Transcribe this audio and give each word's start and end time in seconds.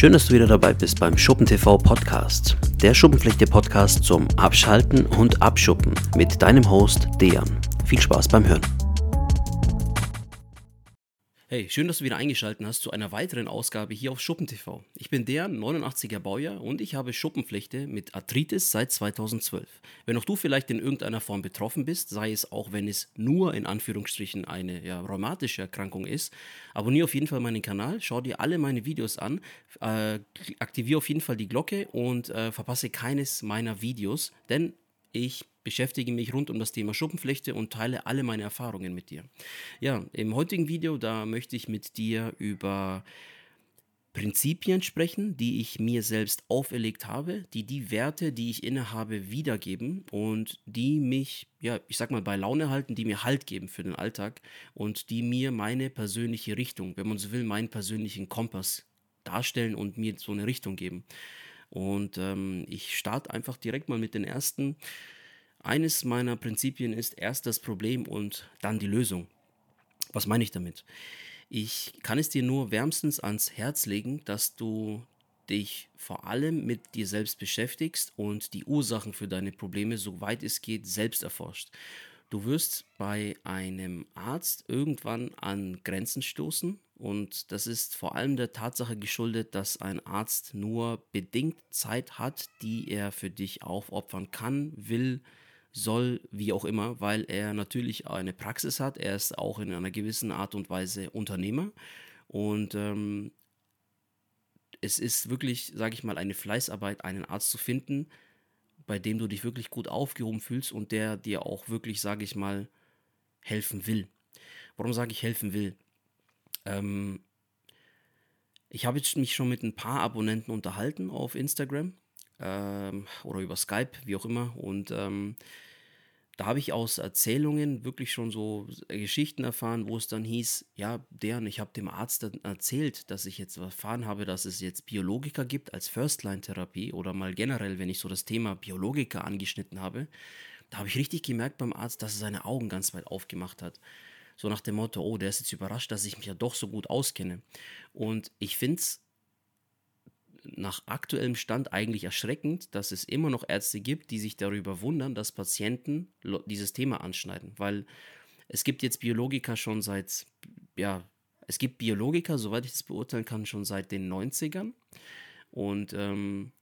Schön, 0.00 0.14
dass 0.14 0.28
du 0.28 0.32
wieder 0.32 0.46
dabei 0.46 0.72
bist 0.72 0.98
beim 0.98 1.18
Schuppen 1.18 1.44
TV 1.44 1.76
Podcast. 1.76 2.56
Der 2.80 2.94
Schuppenpflichte 2.94 3.44
Podcast 3.44 4.02
zum 4.02 4.26
Abschalten 4.38 5.04
und 5.04 5.42
Abschuppen 5.42 5.92
mit 6.16 6.40
deinem 6.40 6.70
Host 6.70 7.06
Dejan. 7.20 7.44
Viel 7.84 8.00
Spaß 8.00 8.28
beim 8.28 8.48
Hören. 8.48 8.62
Hey, 11.52 11.68
schön, 11.68 11.88
dass 11.88 11.98
du 11.98 12.04
wieder 12.04 12.16
eingeschaltet 12.16 12.64
hast 12.64 12.80
zu 12.80 12.92
einer 12.92 13.10
weiteren 13.10 13.48
Ausgabe 13.48 13.92
hier 13.92 14.12
auf 14.12 14.20
SchuppenTV. 14.20 14.84
Ich 14.94 15.10
bin 15.10 15.24
der 15.24 15.48
89er 15.48 16.20
Baujahr 16.20 16.60
und 16.60 16.80
ich 16.80 16.94
habe 16.94 17.12
Schuppenflechte 17.12 17.88
mit 17.88 18.14
Arthritis 18.14 18.70
seit 18.70 18.92
2012. 18.92 19.66
Wenn 20.06 20.16
auch 20.16 20.24
du 20.24 20.36
vielleicht 20.36 20.70
in 20.70 20.78
irgendeiner 20.78 21.20
Form 21.20 21.42
betroffen 21.42 21.84
bist, 21.84 22.08
sei 22.08 22.30
es 22.30 22.52
auch 22.52 22.70
wenn 22.70 22.86
es 22.86 23.08
nur 23.16 23.52
in 23.52 23.66
Anführungsstrichen 23.66 24.44
eine 24.44 24.86
ja, 24.86 25.00
rheumatische 25.00 25.62
Erkrankung 25.62 26.06
ist, 26.06 26.32
abonniere 26.72 27.06
auf 27.06 27.14
jeden 27.14 27.26
Fall 27.26 27.40
meinen 27.40 27.62
Kanal, 27.62 28.00
schau 28.00 28.20
dir 28.20 28.38
alle 28.38 28.56
meine 28.56 28.84
Videos 28.84 29.18
an, 29.18 29.40
äh, 29.80 30.20
aktiviere 30.60 30.98
auf 30.98 31.08
jeden 31.08 31.20
Fall 31.20 31.36
die 31.36 31.48
Glocke 31.48 31.88
und 31.88 32.30
äh, 32.30 32.52
verpasse 32.52 32.90
keines 32.90 33.42
meiner 33.42 33.82
Videos, 33.82 34.30
denn 34.48 34.74
ich 35.10 35.49
beschäftige 35.62 36.12
mich 36.12 36.32
rund 36.32 36.50
um 36.50 36.58
das 36.58 36.72
Thema 36.72 36.94
Schuppenflechte 36.94 37.54
und 37.54 37.72
teile 37.72 38.06
alle 38.06 38.22
meine 38.22 38.42
Erfahrungen 38.42 38.94
mit 38.94 39.10
dir. 39.10 39.24
Ja, 39.80 40.04
im 40.12 40.34
heutigen 40.34 40.68
Video, 40.68 40.96
da 40.98 41.26
möchte 41.26 41.56
ich 41.56 41.68
mit 41.68 41.96
dir 41.96 42.34
über 42.38 43.04
Prinzipien 44.12 44.82
sprechen, 44.82 45.36
die 45.36 45.60
ich 45.60 45.78
mir 45.78 46.02
selbst 46.02 46.42
auferlegt 46.48 47.06
habe, 47.06 47.44
die 47.54 47.64
die 47.64 47.92
Werte, 47.92 48.32
die 48.32 48.50
ich 48.50 48.64
innehabe, 48.64 49.30
wiedergeben 49.30 50.04
und 50.10 50.60
die 50.66 50.98
mich, 50.98 51.46
ja, 51.60 51.78
ich 51.86 51.96
sag 51.96 52.10
mal, 52.10 52.20
bei 52.20 52.34
Laune 52.34 52.70
halten, 52.70 52.96
die 52.96 53.04
mir 53.04 53.22
Halt 53.22 53.46
geben 53.46 53.68
für 53.68 53.84
den 53.84 53.94
Alltag 53.94 54.40
und 54.74 55.10
die 55.10 55.22
mir 55.22 55.52
meine 55.52 55.90
persönliche 55.90 56.56
Richtung, 56.56 56.96
wenn 56.96 57.06
man 57.06 57.18
so 57.18 57.30
will, 57.30 57.44
meinen 57.44 57.68
persönlichen 57.68 58.28
Kompass 58.28 58.84
darstellen 59.22 59.76
und 59.76 59.96
mir 59.96 60.14
so 60.18 60.32
eine 60.32 60.46
Richtung 60.46 60.74
geben. 60.74 61.04
Und 61.68 62.18
ähm, 62.18 62.64
ich 62.68 62.98
starte 62.98 63.30
einfach 63.30 63.56
direkt 63.56 63.88
mal 63.88 63.98
mit 63.98 64.14
den 64.14 64.24
ersten 64.24 64.76
eines 65.62 66.04
meiner 66.04 66.36
Prinzipien 66.36 66.92
ist 66.92 67.14
erst 67.18 67.46
das 67.46 67.58
Problem 67.58 68.06
und 68.06 68.48
dann 68.60 68.78
die 68.78 68.86
Lösung. 68.86 69.26
Was 70.12 70.26
meine 70.26 70.44
ich 70.44 70.50
damit? 70.50 70.84
Ich 71.48 71.92
kann 72.02 72.18
es 72.18 72.28
dir 72.28 72.42
nur 72.42 72.70
wärmstens 72.70 73.20
ans 73.20 73.52
Herz 73.52 73.86
legen, 73.86 74.24
dass 74.24 74.56
du 74.56 75.04
dich 75.48 75.88
vor 75.96 76.26
allem 76.26 76.64
mit 76.64 76.94
dir 76.94 77.06
selbst 77.06 77.38
beschäftigst 77.38 78.12
und 78.16 78.54
die 78.54 78.64
Ursachen 78.64 79.12
für 79.12 79.28
deine 79.28 79.52
Probleme, 79.52 79.98
soweit 79.98 80.42
es 80.42 80.62
geht, 80.62 80.86
selbst 80.86 81.22
erforscht. 81.22 81.70
Du 82.30 82.44
wirst 82.44 82.84
bei 82.96 83.36
einem 83.42 84.06
Arzt 84.14 84.64
irgendwann 84.68 85.34
an 85.34 85.80
Grenzen 85.82 86.22
stoßen 86.22 86.78
und 86.94 87.50
das 87.50 87.66
ist 87.66 87.96
vor 87.96 88.14
allem 88.14 88.36
der 88.36 88.52
Tatsache 88.52 88.96
geschuldet, 88.96 89.56
dass 89.56 89.80
ein 89.80 90.04
Arzt 90.06 90.54
nur 90.54 91.02
bedingt 91.10 91.58
Zeit 91.70 92.18
hat, 92.20 92.46
die 92.62 92.88
er 92.88 93.10
für 93.10 93.30
dich 93.30 93.64
aufopfern 93.64 94.30
kann, 94.30 94.72
will, 94.76 95.20
soll, 95.72 96.20
wie 96.30 96.52
auch 96.52 96.64
immer, 96.64 97.00
weil 97.00 97.24
er 97.28 97.54
natürlich 97.54 98.08
eine 98.08 98.32
Praxis 98.32 98.80
hat. 98.80 98.98
Er 98.98 99.14
ist 99.14 99.38
auch 99.38 99.58
in 99.58 99.72
einer 99.72 99.90
gewissen 99.90 100.32
Art 100.32 100.54
und 100.54 100.68
Weise 100.68 101.10
Unternehmer. 101.10 101.72
Und 102.26 102.74
ähm, 102.74 103.32
es 104.80 104.98
ist 104.98 105.30
wirklich, 105.30 105.72
sage 105.74 105.94
ich 105.94 106.04
mal, 106.04 106.18
eine 106.18 106.34
Fleißarbeit, 106.34 107.04
einen 107.04 107.24
Arzt 107.24 107.50
zu 107.50 107.58
finden, 107.58 108.08
bei 108.86 108.98
dem 108.98 109.18
du 109.18 109.26
dich 109.26 109.44
wirklich 109.44 109.70
gut 109.70 109.88
aufgehoben 109.88 110.40
fühlst 110.40 110.72
und 110.72 110.90
der 110.92 111.16
dir 111.16 111.46
auch 111.46 111.68
wirklich, 111.68 112.00
sage 112.00 112.24
ich 112.24 112.34
mal, 112.34 112.68
helfen 113.40 113.86
will. 113.86 114.08
Warum 114.76 114.92
sage 114.92 115.12
ich 115.12 115.22
helfen 115.22 115.52
will? 115.52 115.76
Ähm, 116.64 117.20
ich 118.68 118.86
habe 118.86 119.00
mich 119.16 119.34
schon 119.34 119.48
mit 119.48 119.62
ein 119.62 119.74
paar 119.74 120.00
Abonnenten 120.00 120.52
unterhalten 120.52 121.10
auf 121.10 121.34
Instagram 121.34 121.94
ähm, 122.40 123.06
oder 123.24 123.40
über 123.40 123.56
Skype, 123.56 123.92
wie 124.04 124.16
auch 124.16 124.24
immer. 124.24 124.56
Und 124.56 124.90
ähm, 124.90 125.36
da 126.40 126.46
habe 126.46 126.58
ich 126.58 126.72
aus 126.72 126.96
Erzählungen 126.96 127.84
wirklich 127.84 128.12
schon 128.12 128.30
so 128.30 128.66
Geschichten 128.88 129.44
erfahren, 129.44 129.88
wo 129.88 129.98
es 129.98 130.08
dann 130.08 130.24
hieß, 130.24 130.64
ja, 130.74 131.04
deren, 131.10 131.46
ich 131.46 131.60
habe 131.60 131.70
dem 131.74 131.86
Arzt 131.86 132.24
erzählt, 132.42 133.10
dass 133.10 133.26
ich 133.26 133.36
jetzt 133.36 133.58
erfahren 133.58 134.06
habe, 134.06 134.24
dass 134.24 134.46
es 134.46 134.58
jetzt 134.60 134.86
Biologiker 134.86 135.44
gibt 135.44 135.74
als 135.74 135.88
First-Line-Therapie 135.88 136.94
oder 136.94 137.12
mal 137.12 137.34
generell, 137.34 137.78
wenn 137.78 137.90
ich 137.90 137.98
so 137.98 138.08
das 138.08 138.24
Thema 138.24 138.54
Biologiker 138.56 139.26
angeschnitten 139.26 139.80
habe. 139.80 140.08
Da 140.70 140.78
habe 140.78 140.88
ich 140.88 140.96
richtig 140.96 141.22
gemerkt 141.24 141.58
beim 141.58 141.74
Arzt, 141.74 142.00
dass 142.00 142.14
er 142.14 142.20
seine 142.20 142.46
Augen 142.46 142.70
ganz 142.70 142.94
weit 142.94 143.06
aufgemacht 143.06 143.60
hat. 143.60 143.78
So 144.36 144.48
nach 144.48 144.62
dem 144.62 144.76
Motto, 144.76 145.02
oh, 145.02 145.18
der 145.18 145.28
ist 145.28 145.40
jetzt 145.40 145.52
überrascht, 145.52 145.92
dass 145.92 146.06
ich 146.06 146.16
mich 146.16 146.26
ja 146.26 146.32
doch 146.32 146.54
so 146.54 146.68
gut 146.68 146.88
auskenne. 146.88 147.42
Und 147.92 148.32
ich 148.38 148.56
finde 148.56 148.80
es 148.80 149.02
nach 150.44 150.82
aktuellem 150.86 151.34
Stand 151.34 151.72
eigentlich 151.72 152.04
erschreckend, 152.04 152.74
dass 152.74 152.92
es 152.92 153.04
immer 153.04 153.30
noch 153.30 153.44
Ärzte 153.48 153.80
gibt, 153.80 154.10
die 154.10 154.18
sich 154.18 154.36
darüber 154.36 154.80
wundern, 154.80 155.14
dass 155.14 155.32
Patienten 155.32 156.12
dieses 156.46 156.72
Thema 156.72 157.00
anschneiden. 157.00 157.52
Weil 157.56 157.86
es 158.48 158.64
gibt 158.64 158.82
jetzt 158.82 159.00
Biologiker 159.00 159.56
schon 159.56 159.82
seit, 159.82 160.26
ja, 160.76 161.04
es 161.46 161.58
gibt 161.58 161.78
Biologiker, 161.78 162.38
soweit 162.38 162.64
ich 162.64 162.72
das 162.72 162.82
beurteilen 162.82 163.24
kann, 163.24 163.46
schon 163.46 163.64
seit 163.64 163.90
den 163.92 164.12
90ern. 164.12 164.72
Und 165.50 165.92
ähm, 165.92 166.52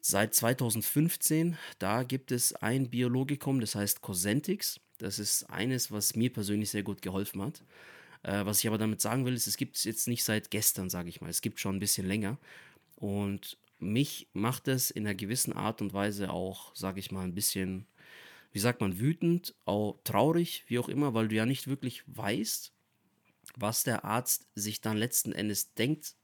seit 0.00 0.34
2015, 0.34 1.56
da 1.78 2.02
gibt 2.02 2.32
es 2.32 2.54
ein 2.54 2.88
Biologikum, 2.88 3.60
das 3.60 3.74
heißt 3.74 4.00
Cosentix. 4.00 4.80
Das 4.98 5.18
ist 5.18 5.44
eines, 5.50 5.90
was 5.90 6.16
mir 6.16 6.32
persönlich 6.32 6.70
sehr 6.70 6.82
gut 6.82 7.02
geholfen 7.02 7.42
hat. 7.42 7.62
Äh, 8.22 8.44
was 8.44 8.60
ich 8.60 8.68
aber 8.68 8.78
damit 8.78 9.00
sagen 9.00 9.24
will, 9.24 9.34
ist, 9.34 9.46
es 9.46 9.56
gibt 9.56 9.76
es 9.76 9.84
jetzt 9.84 10.08
nicht 10.08 10.24
seit 10.24 10.50
gestern, 10.50 10.90
sage 10.90 11.08
ich 11.08 11.20
mal. 11.20 11.30
Es 11.30 11.40
gibt 11.40 11.60
schon 11.60 11.76
ein 11.76 11.80
bisschen 11.80 12.06
länger. 12.06 12.38
Und 12.96 13.58
mich 13.78 14.28
macht 14.32 14.68
es 14.68 14.90
in 14.90 15.06
einer 15.06 15.14
gewissen 15.14 15.52
Art 15.52 15.80
und 15.80 15.92
Weise 15.92 16.30
auch, 16.30 16.74
sage 16.74 17.00
ich 17.00 17.12
mal, 17.12 17.24
ein 17.24 17.34
bisschen, 17.34 17.86
wie 18.52 18.58
sagt 18.58 18.80
man, 18.80 18.98
wütend, 18.98 19.54
auch 19.64 20.00
traurig, 20.04 20.64
wie 20.66 20.78
auch 20.78 20.88
immer, 20.88 21.14
weil 21.14 21.28
du 21.28 21.36
ja 21.36 21.46
nicht 21.46 21.68
wirklich 21.68 22.02
weißt, 22.06 22.72
was 23.56 23.84
der 23.84 24.04
Arzt 24.04 24.48
sich 24.54 24.80
dann 24.80 24.96
letzten 24.96 25.32
Endes 25.32 25.74
denkt, 25.74 26.14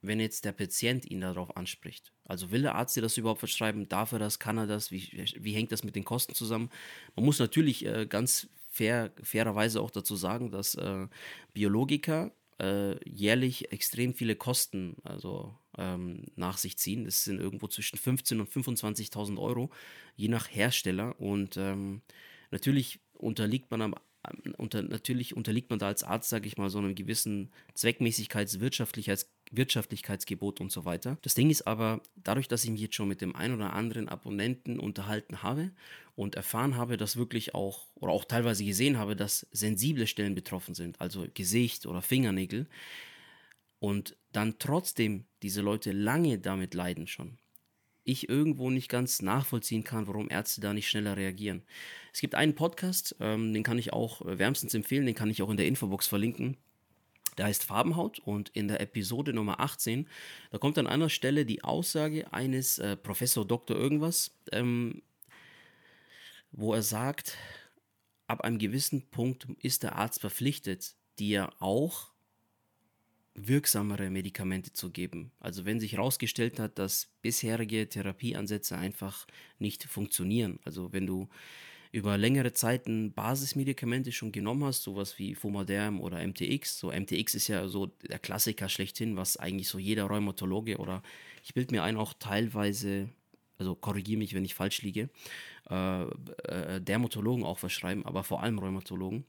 wenn 0.00 0.18
jetzt 0.18 0.44
der 0.44 0.52
Patient 0.52 1.08
ihn 1.08 1.20
darauf 1.20 1.56
anspricht. 1.56 2.12
Also 2.24 2.50
will 2.50 2.62
der 2.62 2.74
Arzt 2.74 2.96
dir 2.96 3.02
das 3.02 3.16
überhaupt 3.16 3.38
verschreiben? 3.38 3.88
Darf 3.88 4.12
er 4.12 4.18
das? 4.18 4.40
Kann 4.40 4.58
er 4.58 4.66
das? 4.66 4.90
Wie, 4.90 5.24
wie 5.38 5.52
hängt 5.52 5.70
das 5.70 5.84
mit 5.84 5.94
den 5.94 6.04
Kosten 6.04 6.34
zusammen? 6.34 6.70
Man 7.14 7.24
muss 7.24 7.38
natürlich 7.38 7.86
äh, 7.86 8.06
ganz 8.06 8.48
fair, 8.72 9.12
fairerweise 9.22 9.80
auch 9.80 9.90
dazu 9.90 10.16
sagen, 10.16 10.50
dass 10.50 10.74
äh, 10.74 11.06
Biologiker 11.52 12.32
äh, 12.58 12.96
jährlich 13.08 13.70
extrem 13.70 14.14
viele 14.14 14.34
Kosten 14.36 14.96
also, 15.04 15.54
ähm, 15.76 16.24
nach 16.36 16.58
sich 16.58 16.78
ziehen. 16.78 17.04
Das 17.04 17.24
sind 17.24 17.40
irgendwo 17.40 17.68
zwischen 17.68 17.98
15.000 17.98 18.40
und 18.40 18.50
25.000 18.50 19.38
Euro, 19.38 19.70
je 20.16 20.28
nach 20.28 20.48
Hersteller. 20.50 21.20
Und 21.20 21.56
ähm, 21.56 22.02
natürlich 22.50 23.00
unterliegt 23.14 23.70
man 23.70 23.82
am 23.82 23.94
unter, 24.56 24.82
natürlich 24.82 25.36
unterliegt 25.36 25.70
man 25.70 25.80
da 25.80 25.88
als 25.88 26.04
Arzt, 26.04 26.28
sage 26.28 26.46
ich 26.46 26.56
mal, 26.56 26.70
so 26.70 26.78
einem 26.78 26.94
gewissen 26.94 27.50
Zweckmäßigkeits-, 27.74 28.60
Wirtschaftlichkeits 28.60 29.31
Wirtschaftlichkeitsgebot 29.52 30.60
und 30.60 30.72
so 30.72 30.84
weiter. 30.84 31.18
Das 31.22 31.34
Ding 31.34 31.50
ist 31.50 31.66
aber, 31.66 32.00
dadurch, 32.16 32.48
dass 32.48 32.64
ich 32.64 32.70
mich 32.70 32.80
jetzt 32.80 32.94
schon 32.94 33.08
mit 33.08 33.20
dem 33.20 33.36
einen 33.36 33.54
oder 33.54 33.72
anderen 33.74 34.08
Abonnenten 34.08 34.80
unterhalten 34.80 35.42
habe 35.42 35.70
und 36.16 36.34
erfahren 36.34 36.76
habe, 36.76 36.96
dass 36.96 37.16
wirklich 37.16 37.54
auch, 37.54 37.86
oder 37.94 38.12
auch 38.12 38.24
teilweise 38.24 38.64
gesehen 38.64 38.98
habe, 38.98 39.14
dass 39.14 39.46
sensible 39.52 40.06
Stellen 40.06 40.34
betroffen 40.34 40.74
sind, 40.74 41.00
also 41.00 41.26
Gesicht 41.34 41.86
oder 41.86 42.02
Fingernägel, 42.02 42.66
und 43.78 44.16
dann 44.32 44.58
trotzdem 44.58 45.24
diese 45.42 45.60
Leute 45.60 45.92
lange 45.92 46.38
damit 46.38 46.72
leiden 46.74 47.06
schon, 47.06 47.38
ich 48.04 48.28
irgendwo 48.28 48.70
nicht 48.70 48.88
ganz 48.88 49.22
nachvollziehen 49.22 49.84
kann, 49.84 50.06
warum 50.06 50.30
Ärzte 50.30 50.60
da 50.60 50.72
nicht 50.72 50.88
schneller 50.88 51.16
reagieren. 51.16 51.62
Es 52.12 52.20
gibt 52.20 52.34
einen 52.34 52.54
Podcast, 52.54 53.16
ähm, 53.20 53.52
den 53.52 53.62
kann 53.62 53.78
ich 53.78 53.92
auch 53.92 54.22
wärmstens 54.24 54.74
empfehlen, 54.74 55.06
den 55.06 55.14
kann 55.14 55.30
ich 55.30 55.42
auch 55.42 55.50
in 55.50 55.56
der 55.56 55.66
Infobox 55.66 56.06
verlinken. 56.06 56.56
Der 57.38 57.46
heißt 57.46 57.64
Farbenhaut 57.64 58.18
und 58.18 58.50
in 58.50 58.68
der 58.68 58.80
Episode 58.80 59.32
Nummer 59.32 59.60
18, 59.60 60.08
da 60.50 60.58
kommt 60.58 60.78
an 60.78 60.86
einer 60.86 61.08
Stelle 61.08 61.46
die 61.46 61.64
Aussage 61.64 62.32
eines 62.32 62.78
äh, 62.78 62.96
Professor 62.96 63.46
Doktor 63.46 63.76
irgendwas, 63.76 64.32
ähm, 64.52 65.02
wo 66.50 66.74
er 66.74 66.82
sagt, 66.82 67.38
ab 68.26 68.42
einem 68.42 68.58
gewissen 68.58 69.08
Punkt 69.10 69.46
ist 69.60 69.82
der 69.82 69.96
Arzt 69.96 70.20
verpflichtet, 70.20 70.94
dir 71.18 71.50
auch 71.58 72.12
wirksamere 73.34 74.10
Medikamente 74.10 74.72
zu 74.72 74.90
geben. 74.90 75.32
Also 75.40 75.64
wenn 75.64 75.80
sich 75.80 75.92
herausgestellt 75.92 76.58
hat, 76.58 76.78
dass 76.78 77.08
bisherige 77.22 77.88
Therapieansätze 77.88 78.76
einfach 78.76 79.26
nicht 79.58 79.84
funktionieren. 79.84 80.60
Also 80.64 80.92
wenn 80.92 81.06
du 81.06 81.28
über 81.92 82.16
längere 82.16 82.54
Zeiten 82.54 83.12
Basismedikamente 83.12 84.12
schon 84.12 84.32
genommen 84.32 84.64
hast, 84.64 84.82
sowas 84.82 85.18
wie 85.18 85.34
Fomaderm 85.34 86.00
oder 86.00 86.26
MTX. 86.26 86.78
So 86.78 86.90
MTX 86.90 87.34
ist 87.34 87.48
ja 87.48 87.68
so 87.68 87.86
der 87.86 88.18
Klassiker 88.18 88.70
schlechthin, 88.70 89.16
was 89.16 89.36
eigentlich 89.36 89.68
so 89.68 89.78
jeder 89.78 90.04
Rheumatologe 90.04 90.78
oder 90.78 91.02
ich 91.44 91.52
bilde 91.52 91.74
mir 91.74 91.82
ein, 91.82 91.98
auch 91.98 92.14
teilweise, 92.18 93.10
also 93.58 93.74
korrigiere 93.74 94.18
mich, 94.18 94.34
wenn 94.34 94.44
ich 94.44 94.54
falsch 94.54 94.80
liege, 94.80 95.10
äh, 95.68 96.02
äh, 96.04 96.80
Dermatologen 96.80 97.44
auch 97.44 97.58
verschreiben, 97.58 98.06
aber 98.06 98.24
vor 98.24 98.42
allem 98.42 98.58
Rheumatologen 98.58 99.24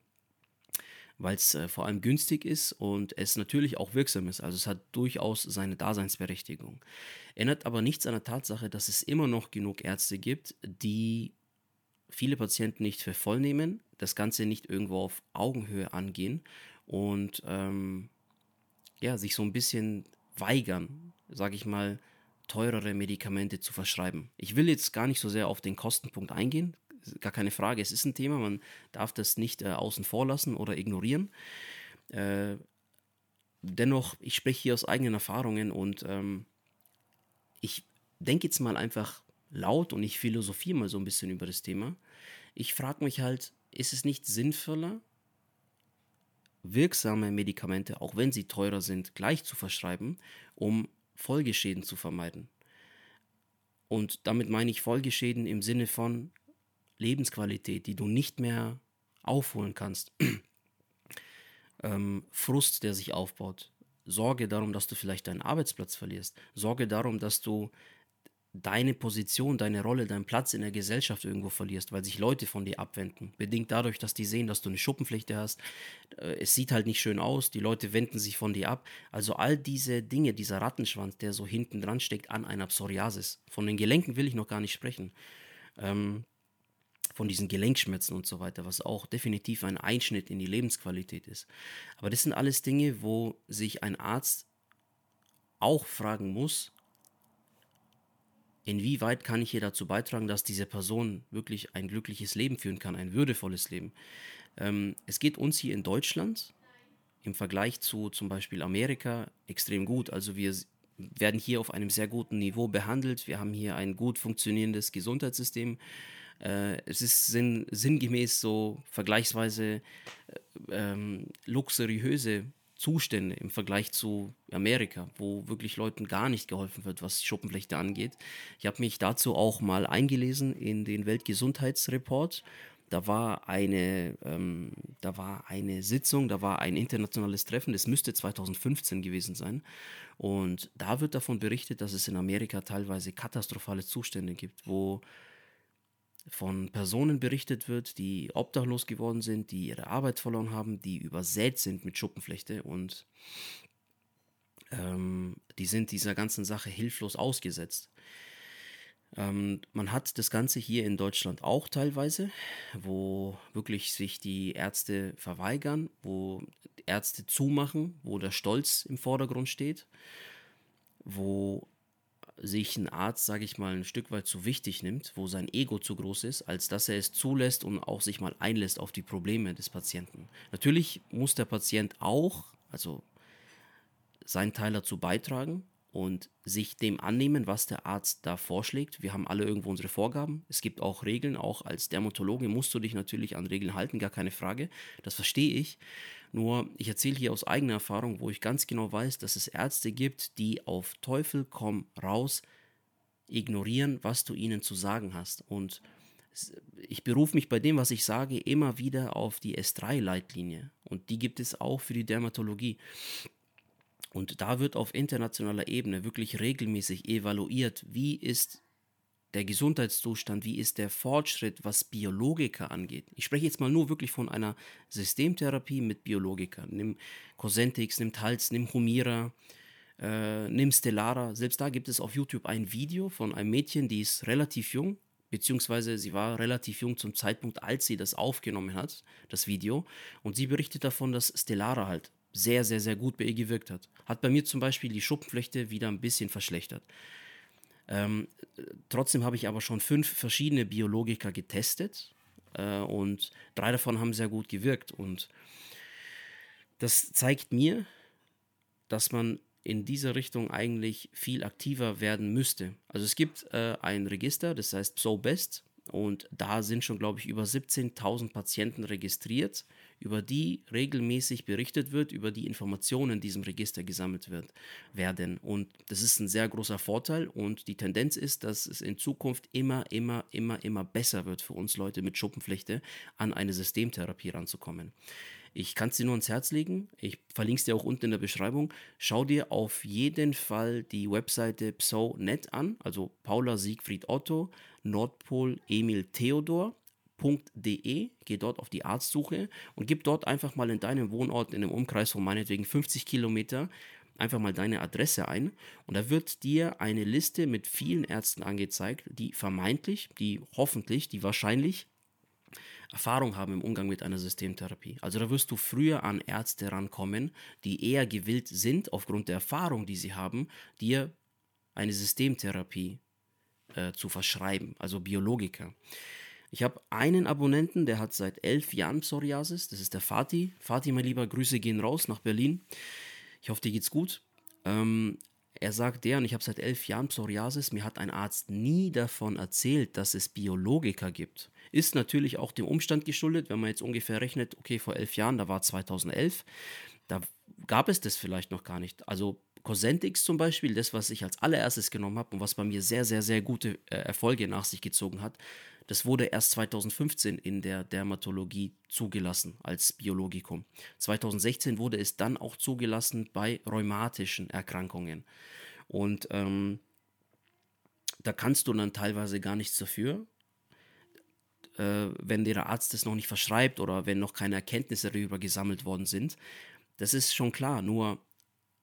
weil 1.20 1.36
es 1.36 1.54
äh, 1.54 1.68
vor 1.68 1.86
allem 1.86 2.02
günstig 2.02 2.44
ist 2.44 2.74
und 2.74 3.18
es 3.18 3.38
natürlich 3.38 3.78
auch 3.78 3.94
wirksam 3.94 4.28
ist. 4.28 4.42
Also 4.42 4.58
es 4.58 4.68
hat 4.68 4.80
durchaus 4.92 5.44
seine 5.44 5.76
Daseinsberechtigung. 5.76 6.84
Ändert 7.36 7.66
aber 7.66 7.82
nichts 7.82 8.06
an 8.08 8.14
der 8.14 8.24
Tatsache, 8.24 8.70
dass 8.70 8.88
es 8.88 9.04
immer 9.04 9.28
noch 9.28 9.52
genug 9.52 9.86
Ärzte 9.86 10.18
gibt, 10.18 10.56
die 10.66 11.34
viele 12.14 12.38
Patienten 12.38 12.84
nicht 12.84 13.02
für 13.02 13.14
voll 13.14 13.40
nehmen, 13.40 13.82
das 13.98 14.16
Ganze 14.16 14.46
nicht 14.46 14.70
irgendwo 14.70 15.00
auf 15.00 15.22
Augenhöhe 15.34 15.94
angehen 15.94 16.42
und 16.86 17.42
ähm, 17.46 18.10
ja, 19.00 19.18
sich 19.18 19.36
so 19.36 19.44
ein 19.44 19.54
bisschen 19.54 20.06
weigern, 20.38 21.14
sage 21.30 21.56
ich 21.56 21.66
mal, 21.66 22.00
teurere 22.48 22.94
Medikamente 22.94 23.60
zu 23.60 23.74
verschreiben. 23.74 24.30
Ich 24.38 24.56
will 24.56 24.68
jetzt 24.68 24.92
gar 24.94 25.08
nicht 25.08 25.20
so 25.20 25.30
sehr 25.30 25.48
auf 25.48 25.62
den 25.62 25.76
Kostenpunkt 25.76 26.32
eingehen, 26.32 26.76
gar 27.20 27.32
keine 27.32 27.52
Frage. 27.52 27.82
Es 27.82 27.92
ist 27.92 28.06
ein 28.06 28.14
Thema, 28.14 28.38
man 28.38 28.62
darf 28.92 29.14
das 29.14 29.38
nicht 29.38 29.62
äh, 29.62 29.72
außen 29.72 30.04
vor 30.04 30.28
lassen 30.28 30.56
oder 30.56 30.78
ignorieren. 30.78 31.32
Äh, 32.10 32.58
dennoch, 33.62 34.16
ich 34.20 34.36
spreche 34.36 34.62
hier 34.62 34.74
aus 34.74 34.86
eigenen 34.86 35.14
Erfahrungen 35.14 35.72
und 35.72 36.04
ähm, 36.08 36.46
ich 37.62 37.84
denke 38.20 38.48
jetzt 38.48 38.60
mal 38.60 38.78
einfach 38.78 39.23
laut 39.54 39.94
und 39.94 40.04
ich 40.04 40.20
philosophiere 40.20 40.78
mal 40.78 40.90
so 40.90 40.98
ein 40.98 41.06
bisschen 41.06 41.30
über 41.30 41.46
das 41.46 41.62
Thema. 41.62 41.96
Ich 42.54 42.74
frage 42.74 43.04
mich 43.04 43.22
halt, 43.22 43.54
ist 43.72 43.94
es 43.94 44.06
nicht 44.06 44.26
sinnvoller, 44.26 45.00
wirksame 46.64 47.32
Medikamente, 47.32 48.02
auch 48.02 48.16
wenn 48.16 48.32
sie 48.32 48.46
teurer 48.46 48.82
sind, 48.82 49.16
gleich 49.16 49.44
zu 49.44 49.56
verschreiben, 49.56 50.18
um 50.56 50.90
Folgeschäden 51.16 51.84
zu 51.84 51.96
vermeiden? 51.96 52.48
Und 53.88 54.26
damit 54.26 54.50
meine 54.50 54.72
ich 54.72 54.82
Folgeschäden 54.82 55.46
im 55.46 55.62
Sinne 55.62 55.88
von 55.88 56.32
Lebensqualität, 56.98 57.86
die 57.86 57.96
du 57.96 58.08
nicht 58.08 58.40
mehr 58.40 58.80
aufholen 59.22 59.74
kannst. 59.74 60.12
ähm, 61.84 62.26
Frust, 62.32 62.84
der 62.84 62.94
sich 62.94 63.14
aufbaut. 63.14 63.72
Sorge 64.06 64.48
darum, 64.48 64.74
dass 64.74 64.88
du 64.88 64.96
vielleicht 64.96 65.28
deinen 65.28 65.42
Arbeitsplatz 65.42 65.96
verlierst. 65.96 66.40
Sorge 66.56 66.88
darum, 66.88 67.20
dass 67.20 67.42
du 67.42 67.72
deine 68.54 68.94
Position, 68.94 69.58
deine 69.58 69.82
Rolle, 69.82 70.06
deinen 70.06 70.26
Platz 70.26 70.54
in 70.54 70.62
der 70.62 70.72
Gesellschaft 70.72 71.26
irgendwo 71.26 71.50
verlierst, 71.50 71.92
weil 71.92 72.06
sich 72.06 72.20
Leute 72.20 72.46
von 72.46 72.66
dir 72.66 72.80
abwenden. 72.80 73.34
Bedingt 73.38 73.72
dadurch, 73.72 73.98
dass 73.98 74.14
die 74.14 74.26
sehen, 74.26 74.46
dass 74.46 74.62
du 74.62 74.70
eine 74.70 74.78
Schuppenflechte 74.78 75.36
hast. 75.36 75.60
Äh, 76.18 76.40
es 76.40 76.54
sieht 76.54 76.72
halt 76.72 76.86
nicht 76.86 77.02
schön 77.02 77.18
aus, 77.18 77.50
die 77.50 77.60
Leute 77.60 77.94
wenden 77.94 78.20
sich 78.20 78.38
von 78.38 78.54
dir 78.54 78.70
ab. 78.70 78.88
Also 79.12 79.34
all 79.34 79.58
diese 79.58 80.04
Dinge, 80.04 80.36
dieser 80.36 80.62
Rattenschwanz, 80.62 81.18
der 81.18 81.34
so 81.34 81.48
hinten 81.48 81.82
dran 81.82 82.00
steckt 82.00 82.30
an 82.30 82.46
einer 82.46 82.68
Psoriasis. 82.68 83.42
Von 83.50 83.66
den 83.66 83.78
Gelenken 83.78 84.16
will 84.16 84.28
ich 84.28 84.36
noch 84.36 84.48
gar 84.48 84.60
nicht 84.60 84.74
sprechen. 84.74 85.12
Ähm, 85.80 86.24
von 87.16 87.28
diesen 87.28 87.48
Gelenkschmerzen 87.48 88.16
und 88.16 88.26
so 88.26 88.40
weiter, 88.40 88.66
was 88.66 88.82
auch 88.82 89.06
definitiv 89.06 89.64
ein 89.64 89.78
Einschnitt 89.78 90.30
in 90.30 90.40
die 90.40 90.48
Lebensqualität 90.48 91.28
ist. 91.28 91.48
Aber 91.98 92.10
das 92.10 92.24
sind 92.24 92.34
alles 92.34 92.62
Dinge, 92.62 93.02
wo 93.02 93.36
sich 93.48 93.84
ein 93.84 93.96
Arzt 93.96 94.48
auch 95.60 95.86
fragen 95.86 96.34
muss, 96.34 96.73
inwieweit 98.66 99.24
kann 99.24 99.42
ich 99.42 99.52
hier 99.52 99.62
dazu 99.62 99.86
beitragen, 99.86 100.28
dass 100.28 100.44
diese 100.44 100.66
Person 100.66 101.24
wirklich 101.32 101.76
ein 101.76 101.88
glückliches 101.88 102.36
Leben 102.36 102.58
führen 102.58 102.80
kann, 102.80 102.96
ein 102.96 103.14
würdevolles 103.14 103.70
Leben. 103.70 103.94
Ähm, 104.58 104.96
es 105.06 105.20
geht 105.20 105.38
uns 105.38 105.58
hier 105.58 105.74
in 105.74 105.84
Deutschland 105.84 106.54
im 107.24 107.34
Vergleich 107.34 107.80
zu 107.80 108.10
zum 108.10 108.30
Beispiel 108.30 108.62
Amerika 108.62 109.32
extrem 109.48 109.86
gut. 109.86 110.10
Also 110.12 110.36
wir 110.36 110.54
werden 110.98 111.40
hier 111.40 111.60
auf 111.60 111.74
einem 111.74 111.90
sehr 111.90 112.08
guten 112.08 112.40
Niveau 112.40 112.68
behandelt. 112.68 113.28
Wir 113.28 113.40
haben 113.40 113.54
hier 113.54 113.76
ein 113.76 113.96
gut 113.96 114.20
funktionierendes 114.20 114.92
Gesundheitssystem. 114.92 115.78
Äh, 116.40 116.78
es 116.86 117.02
ist 117.02 117.28
sinn, 117.28 117.66
sinngemäß 117.72 118.42
so 118.42 118.84
vergleichsweise 118.90 119.76
äh, 119.76 119.82
ähm, 120.72 121.28
luxuriöse 121.46 122.46
Zustände 122.84 123.36
im 123.36 123.50
Vergleich 123.50 123.94
zu 123.94 124.34
Amerika, 124.52 125.08
wo 125.16 125.48
wirklich 125.48 125.78
Leuten 125.78 126.06
gar 126.06 126.28
nicht 126.28 126.50
geholfen 126.50 126.84
wird, 126.84 127.02
was 127.02 127.24
Schuppenflechte 127.24 127.78
angeht. 127.78 128.12
Ich 128.60 128.66
habe 128.66 128.82
mich 128.82 129.00
dazu 129.00 129.36
auch 129.36 129.62
mal 129.62 129.88
eingelesen 129.88 130.54
in 130.54 130.84
den 130.84 131.06
Weltgesundheitsreport. 131.06 132.44
Da 132.90 133.08
war 133.08 133.48
eine, 133.48 134.18
ähm, 134.26 134.74
da 135.00 135.16
war 135.16 135.46
eine 135.48 135.82
Sitzung, 135.82 136.28
da 136.28 136.42
war 136.42 136.60
ein 136.60 136.76
internationales 136.76 137.46
Treffen, 137.46 137.72
das 137.72 137.88
müsste 137.88 138.14
2015 138.14 139.02
gewesen 139.02 139.34
sein. 139.34 139.64
Und 140.18 140.70
da 140.76 141.00
wird 141.00 141.16
davon 141.16 141.40
berichtet, 141.40 141.80
dass 141.80 141.94
es 141.94 142.10
in 142.10 142.18
Amerika 142.18 142.60
teilweise 142.60 143.14
katastrophale 143.14 143.86
Zustände 143.86 144.34
gibt, 144.34 144.68
wo 144.68 145.00
von 146.28 146.72
Personen 146.72 147.20
berichtet 147.20 147.68
wird, 147.68 147.98
die 147.98 148.32
obdachlos 148.34 148.88
geworden 148.88 149.22
sind, 149.22 149.52
die 149.52 149.68
ihre 149.68 149.88
Arbeit 149.88 150.20
verloren 150.20 150.52
haben, 150.52 150.82
die 150.82 150.98
übersät 150.98 151.60
sind 151.60 151.86
mit 151.86 151.98
Schuppenflechte 151.98 152.64
und 152.64 153.06
ähm, 154.72 155.36
die 155.58 155.66
sind 155.66 155.92
dieser 155.92 156.16
ganzen 156.16 156.46
Sache 156.46 156.70
hilflos 156.70 157.16
ausgesetzt. 157.16 157.92
Ähm, 159.16 159.62
man 159.74 159.92
hat 159.92 160.18
das 160.18 160.32
Ganze 160.32 160.60
hier 160.60 160.86
in 160.86 160.98
Deutschland 160.98 161.44
auch 161.44 161.70
teilweise, 161.70 162.32
wo 162.74 163.38
wirklich 163.54 163.94
sich 163.94 164.20
die 164.20 164.54
Ärzte 164.54 165.14
verweigern, 165.18 165.90
wo 166.02 166.44
Ärzte 166.86 167.26
zumachen, 167.26 168.00
wo 168.04 168.18
der 168.18 168.32
Stolz 168.32 168.86
im 168.86 168.98
Vordergrund 168.98 169.50
steht, 169.50 169.88
wo 171.04 171.68
sich 172.38 172.78
ein 172.78 172.90
Arzt, 172.90 173.26
sage 173.26 173.46
ich 173.46 173.58
mal, 173.58 173.76
ein 173.76 173.84
Stück 173.84 174.12
weit 174.12 174.26
zu 174.26 174.46
wichtig 174.46 174.84
nimmt, 174.84 175.14
wo 175.16 175.28
sein 175.28 175.48
Ego 175.52 175.80
zu 175.80 175.96
groß 175.96 176.24
ist, 176.24 176.44
als 176.44 176.68
dass 176.68 176.90
er 176.90 176.98
es 176.98 177.12
zulässt 177.12 177.64
und 177.64 177.80
auch 177.80 178.02
sich 178.02 178.20
mal 178.22 178.36
einlässt 178.40 178.80
auf 178.80 178.92
die 178.92 179.02
Probleme 179.02 179.54
des 179.54 179.70
Patienten. 179.70 180.28
Natürlich 180.52 181.02
muss 181.12 181.36
der 181.36 181.46
Patient 181.46 181.96
auch, 182.00 182.46
also 182.72 183.04
seinen 184.26 184.54
Teil 184.54 184.74
dazu 184.74 184.98
beitragen 184.98 185.64
und 185.94 186.32
sich 186.44 186.76
dem 186.76 187.00
annehmen, 187.00 187.46
was 187.46 187.68
der 187.68 187.86
Arzt 187.86 188.26
da 188.26 188.36
vorschlägt. 188.36 189.04
Wir 189.04 189.14
haben 189.14 189.28
alle 189.28 189.46
irgendwo 189.46 189.70
unsere 189.70 189.88
Vorgaben. 189.88 190.44
Es 190.50 190.62
gibt 190.62 190.82
auch 190.82 191.06
Regeln. 191.06 191.38
Auch 191.38 191.62
als 191.62 191.88
Dermatologe 191.88 192.48
musst 192.48 192.74
du 192.74 192.80
dich 192.80 192.96
natürlich 192.96 193.36
an 193.36 193.46
Regeln 193.46 193.76
halten, 193.76 194.00
gar 194.00 194.10
keine 194.10 194.32
Frage. 194.32 194.70
Das 195.04 195.14
verstehe 195.14 195.54
ich. 195.54 195.78
Nur, 196.32 196.68
ich 196.78 196.88
erzähle 196.88 197.16
hier 197.16 197.32
aus 197.32 197.44
eigener 197.44 197.74
Erfahrung, 197.74 198.20
wo 198.20 198.32
ich 198.32 198.42
ganz 198.42 198.66
genau 198.66 198.92
weiß, 198.92 199.20
dass 199.20 199.36
es 199.36 199.48
Ärzte 199.48 199.92
gibt, 199.92 200.40
die 200.40 200.66
auf 200.66 200.96
Teufel 201.02 201.46
komm 201.48 201.86
raus 202.02 202.42
ignorieren, 203.28 204.00
was 204.02 204.24
du 204.24 204.34
ihnen 204.34 204.64
zu 204.64 204.74
sagen 204.74 205.14
hast. 205.14 205.44
Und 205.48 205.84
ich 206.90 207.04
berufe 207.04 207.36
mich 207.36 207.50
bei 207.50 207.60
dem, 207.60 207.78
was 207.78 207.92
ich 207.92 208.04
sage, 208.04 208.40
immer 208.40 208.80
wieder 208.80 209.16
auf 209.16 209.40
die 209.40 209.60
S3-Leitlinie. 209.60 210.72
Und 210.84 211.10
die 211.12 211.20
gibt 211.20 211.40
es 211.40 211.62
auch 211.62 211.82
für 211.82 211.94
die 211.94 212.06
Dermatologie. 212.06 212.78
Und 214.14 214.42
da 214.42 214.60
wird 214.60 214.76
auf 214.76 214.94
internationaler 214.94 215.68
Ebene 215.68 216.04
wirklich 216.04 216.40
regelmäßig 216.40 217.10
evaluiert, 217.10 217.84
wie 217.90 218.16
ist 218.16 218.64
der 219.34 219.44
Gesundheitszustand, 219.44 220.46
wie 220.46 220.60
ist 220.60 220.78
der 220.78 220.92
Fortschritt, 220.92 221.64
was 221.64 221.84
Biologiker 221.84 222.70
angeht. 222.70 223.08
Ich 223.16 223.26
spreche 223.26 223.46
jetzt 223.46 223.60
mal 223.60 223.72
nur 223.72 223.90
wirklich 223.90 224.12
von 224.12 224.30
einer 224.30 224.56
Systemtherapie 224.90 225.82
mit 225.82 226.04
Biologikern. 226.04 226.70
Nimm 226.72 226.98
Cosentix, 227.38 228.00
nimm 228.00 228.14
Talz, 228.14 228.52
nimm 228.52 228.72
Humira, 228.72 229.34
äh, 230.00 230.48
nimm 230.48 230.72
Stellara. 230.72 231.34
Selbst 231.34 231.60
da 231.60 231.70
gibt 231.70 231.90
es 231.90 232.00
auf 232.00 232.14
YouTube 232.14 232.46
ein 232.46 232.72
Video 232.72 233.10
von 233.10 233.34
einem 233.34 233.50
Mädchen, 233.50 233.88
die 233.88 234.02
ist 234.02 234.28
relativ 234.28 234.74
jung, 234.74 234.98
beziehungsweise 235.32 235.98
sie 235.98 236.14
war 236.14 236.38
relativ 236.38 236.82
jung 236.82 236.98
zum 236.98 237.16
Zeitpunkt, 237.16 237.64
als 237.64 237.88
sie 237.88 237.98
das 237.98 238.14
aufgenommen 238.14 238.76
hat, 238.76 239.04
das 239.30 239.48
Video. 239.48 239.88
Und 240.22 240.36
sie 240.36 240.46
berichtet 240.46 240.84
davon, 240.84 241.12
dass 241.12 241.34
Stellara 241.36 241.88
halt 241.88 242.12
sehr, 242.34 242.64
sehr, 242.64 242.80
sehr 242.80 242.96
gut 242.96 243.18
bei 243.18 243.26
ihr 243.26 243.34
gewirkt 243.34 243.70
hat. 243.70 243.88
Hat 244.06 244.22
bei 244.22 244.30
mir 244.30 244.44
zum 244.44 244.60
Beispiel 244.60 244.92
die 244.92 245.02
Schuppenflechte 245.02 245.70
wieder 245.70 245.88
ein 245.88 246.02
bisschen 246.02 246.30
verschlechtert. 246.30 246.84
Ähm, 247.88 248.28
trotzdem 248.90 249.24
habe 249.24 249.36
ich 249.36 249.48
aber 249.48 249.62
schon 249.62 249.80
fünf 249.80 250.08
verschiedene 250.08 250.66
Biologiker 250.66 251.32
getestet 251.32 252.14
äh, 252.54 252.80
und 252.80 253.32
drei 253.56 253.72
davon 253.72 254.00
haben 254.00 254.14
sehr 254.14 254.30
gut 254.30 254.50
gewirkt. 254.50 254.92
Und 254.92 255.30
das 256.80 257.12
zeigt 257.12 257.54
mir, 257.54 257.86
dass 258.88 259.12
man 259.12 259.40
in 259.64 259.86
dieser 259.86 260.16
Richtung 260.16 260.52
eigentlich 260.52 261.10
viel 261.14 261.44
aktiver 261.44 262.02
werden 262.02 262.34
müsste. 262.34 262.76
Also 262.88 263.06
es 263.06 263.16
gibt 263.16 263.46
äh, 263.54 263.78
ein 263.82 264.08
Register, 264.08 264.56
das 264.56 264.74
heißt 264.74 264.96
PSOBEST 264.96 265.64
und 265.92 266.28
da 266.32 266.64
sind 266.64 266.84
schon, 266.84 267.00
glaube 267.00 267.20
ich, 267.20 267.26
über 267.26 267.44
17.000 267.44 268.32
Patienten 268.32 268.84
registriert 268.84 269.66
über 270.04 270.22
die 270.22 270.62
regelmäßig 270.72 271.46
berichtet 271.46 271.92
wird, 271.92 272.12
über 272.12 272.32
die 272.32 272.46
Informationen 272.46 273.14
in 273.14 273.22
diesem 273.22 273.44
Register 273.44 273.84
gesammelt 273.84 274.30
wird, 274.30 274.54
werden. 274.92 275.38
Und 275.38 275.70
das 275.88 276.02
ist 276.02 276.20
ein 276.20 276.28
sehr 276.28 276.50
großer 276.50 276.78
Vorteil 276.78 277.28
und 277.28 277.68
die 277.68 277.76
Tendenz 277.76 278.18
ist, 278.18 278.44
dass 278.44 278.66
es 278.66 278.82
in 278.82 278.98
Zukunft 278.98 279.48
immer, 279.54 279.86
immer, 279.92 280.26
immer, 280.32 280.64
immer 280.64 280.84
besser 280.84 281.26
wird 281.26 281.42
für 281.42 281.54
uns 281.54 281.78
Leute 281.78 282.02
mit 282.02 282.18
Schuppenflechte 282.18 282.82
an 283.18 283.34
eine 283.34 283.54
Systemtherapie 283.54 284.30
ranzukommen. 284.30 284.92
Ich 285.54 285.76
kann 285.76 285.90
es 285.90 285.98
dir 285.98 286.06
nur 286.06 286.14
ans 286.14 286.30
Herz 286.30 286.52
legen. 286.52 286.90
Ich 287.00 287.20
verlinke 287.34 287.60
es 287.60 287.66
dir 287.66 287.76
auch 287.76 287.84
unten 287.84 288.06
in 288.06 288.12
der 288.12 288.18
Beschreibung. 288.18 288.74
Schau 288.98 289.24
dir 289.24 289.52
auf 289.52 289.86
jeden 289.86 290.34
Fall 290.34 290.84
die 290.84 291.10
Webseite 291.10 291.72
pso.net 291.72 292.52
an, 292.52 292.76
also 292.84 293.12
Paula 293.22 293.58
Siegfried 293.58 294.10
Otto, 294.10 294.50
Nordpol 294.82 295.60
Emil 295.70 296.06
Theodor 296.06 296.76
arztsuche.de, 297.24 298.12
geh 298.26 298.38
dort 298.38 298.60
auf 298.60 298.70
die 298.70 298.86
Arztsuche 298.86 299.50
und 299.76 299.88
gib 299.88 300.04
dort 300.04 300.28
einfach 300.28 300.56
mal 300.56 300.70
in 300.70 300.80
deinem 300.80 301.12
Wohnort 301.12 301.54
in 301.54 301.64
einem 301.64 301.72
Umkreis 301.72 302.12
von 302.12 302.24
meinetwegen 302.24 302.66
50 302.66 303.06
Kilometer 303.06 303.70
einfach 304.18 304.40
mal 304.40 304.54
deine 304.54 304.82
Adresse 304.82 305.28
ein 305.28 305.54
und 305.86 305.96
da 305.96 306.10
wird 306.10 306.44
dir 306.44 306.80
eine 306.82 307.04
Liste 307.04 307.48
mit 307.48 307.68
vielen 307.68 308.04
Ärzten 308.04 308.44
angezeigt, 308.44 309.04
die 309.08 309.34
vermeintlich, 309.34 310.10
die 310.20 310.42
hoffentlich, 310.56 311.10
die 311.10 311.24
wahrscheinlich 311.24 311.88
Erfahrung 312.92 313.36
haben 313.36 313.54
im 313.54 313.62
Umgang 313.64 313.88
mit 313.88 314.04
einer 314.04 314.20
Systemtherapie. 314.20 314.98
Also 315.02 315.18
da 315.18 315.32
wirst 315.32 315.50
du 315.50 315.56
früher 315.56 316.04
an 316.04 316.22
Ärzte 316.22 316.72
rankommen, 316.72 317.32
die 317.64 317.92
eher 317.92 318.06
gewillt 318.06 318.48
sind, 318.48 318.94
aufgrund 318.94 319.30
der 319.30 319.36
Erfahrung, 319.36 319.88
die 319.88 319.96
sie 319.96 320.14
haben, 320.14 320.48
dir 320.80 321.12
eine 321.74 321.92
Systemtherapie 321.92 323.00
äh, 323.74 323.94
zu 323.94 324.10
verschreiben, 324.10 324.76
also 324.78 325.00
Biologiker. 325.00 325.74
Ich 326.54 326.62
habe 326.62 326.80
einen 326.92 327.26
Abonnenten, 327.26 327.88
der 327.88 327.98
hat 327.98 328.14
seit 328.14 328.44
elf 328.46 328.76
Jahren 328.76 329.00
Psoriasis, 329.00 329.70
das 329.70 329.80
ist 329.80 329.96
der 329.96 330.02
Fatih. 330.02 330.54
Fatih, 330.60 330.92
mein 330.92 331.04
Lieber, 331.04 331.26
Grüße 331.26 331.60
gehen 331.60 331.80
raus 331.80 332.08
nach 332.08 332.20
Berlin. 332.20 332.64
Ich 333.42 333.50
hoffe, 333.50 333.62
dir 333.62 333.72
geht's 333.72 333.90
gut. 333.90 334.22
Ähm, 334.64 335.18
er 335.60 335.72
sagt 335.72 336.06
der, 336.06 336.20
und 336.20 336.26
ich 336.26 336.34
habe 336.36 336.44
seit 336.44 336.60
elf 336.60 336.88
Jahren 336.88 337.08
Psoriasis, 337.08 337.72
mir 337.72 337.84
hat 337.84 337.98
ein 337.98 338.12
Arzt 338.12 338.52
nie 338.52 338.92
davon 338.92 339.38
erzählt, 339.38 339.98
dass 339.98 340.14
es 340.14 340.30
Biologiker 340.30 341.12
gibt. 341.12 341.50
Ist 341.72 341.96
natürlich 341.96 342.38
auch 342.38 342.52
dem 342.52 342.68
Umstand 342.68 343.06
geschuldet, 343.06 343.50
wenn 343.50 343.60
man 343.60 343.70
jetzt 343.70 343.82
ungefähr 343.82 344.22
rechnet, 344.22 344.56
okay, 344.60 344.78
vor 344.78 344.96
elf 344.96 345.16
Jahren, 345.16 345.40
da 345.40 345.48
war 345.48 345.64
2011, 345.64 346.46
da 347.08 347.20
gab 347.66 347.90
es 347.90 348.00
das 348.00 348.16
vielleicht 348.16 348.52
noch 348.52 348.64
gar 348.64 348.80
nicht. 348.80 349.08
Also 349.08 349.42
Cosentix 349.64 350.24
zum 350.24 350.38
Beispiel, 350.38 350.74
das, 350.76 350.94
was 350.94 351.10
ich 351.10 351.24
als 351.24 351.42
allererstes 351.42 351.90
genommen 351.90 352.20
habe 352.20 352.36
und 352.36 352.42
was 352.42 352.56
bei 352.56 352.64
mir 352.64 352.82
sehr, 352.82 353.06
sehr, 353.06 353.22
sehr 353.22 353.42
gute 353.42 353.80
äh, 353.90 353.96
Erfolge 353.96 354.48
nach 354.48 354.66
sich 354.66 354.82
gezogen 354.82 355.22
hat, 355.22 355.38
das 355.88 356.06
wurde 356.06 356.26
erst 356.26 356.52
2015 356.52 357.38
in 357.38 357.62
der 357.62 357.84
Dermatologie 357.84 358.74
zugelassen 358.88 359.56
als 359.64 359.94
Biologikum. 359.94 360.66
2016 361.00 361.78
wurde 361.78 361.98
es 361.98 362.16
dann 362.16 362.38
auch 362.38 362.56
zugelassen 362.56 363.30
bei 363.34 363.62
rheumatischen 363.66 364.50
Erkrankungen. 364.50 365.26
Und 365.88 366.28
ähm, 366.32 366.80
da 368.22 368.32
kannst 368.32 368.68
du 368.68 368.74
dann 368.74 368.94
teilweise 368.94 369.40
gar 369.40 369.56
nichts 369.56 369.78
dafür, 369.78 370.26
äh, 371.78 372.08
wenn 372.22 372.46
der 372.46 372.68
Arzt 372.68 372.94
es 372.94 373.06
noch 373.06 373.16
nicht 373.16 373.28
verschreibt 373.28 373.80
oder 373.80 374.06
wenn 374.06 374.20
noch 374.20 374.34
keine 374.34 374.56
Erkenntnisse 374.56 375.12
darüber 375.12 375.40
gesammelt 375.40 375.86
worden 375.86 376.06
sind. 376.06 376.38
Das 376.98 377.14
ist 377.14 377.34
schon 377.34 377.52
klar, 377.52 377.82
nur 377.82 378.20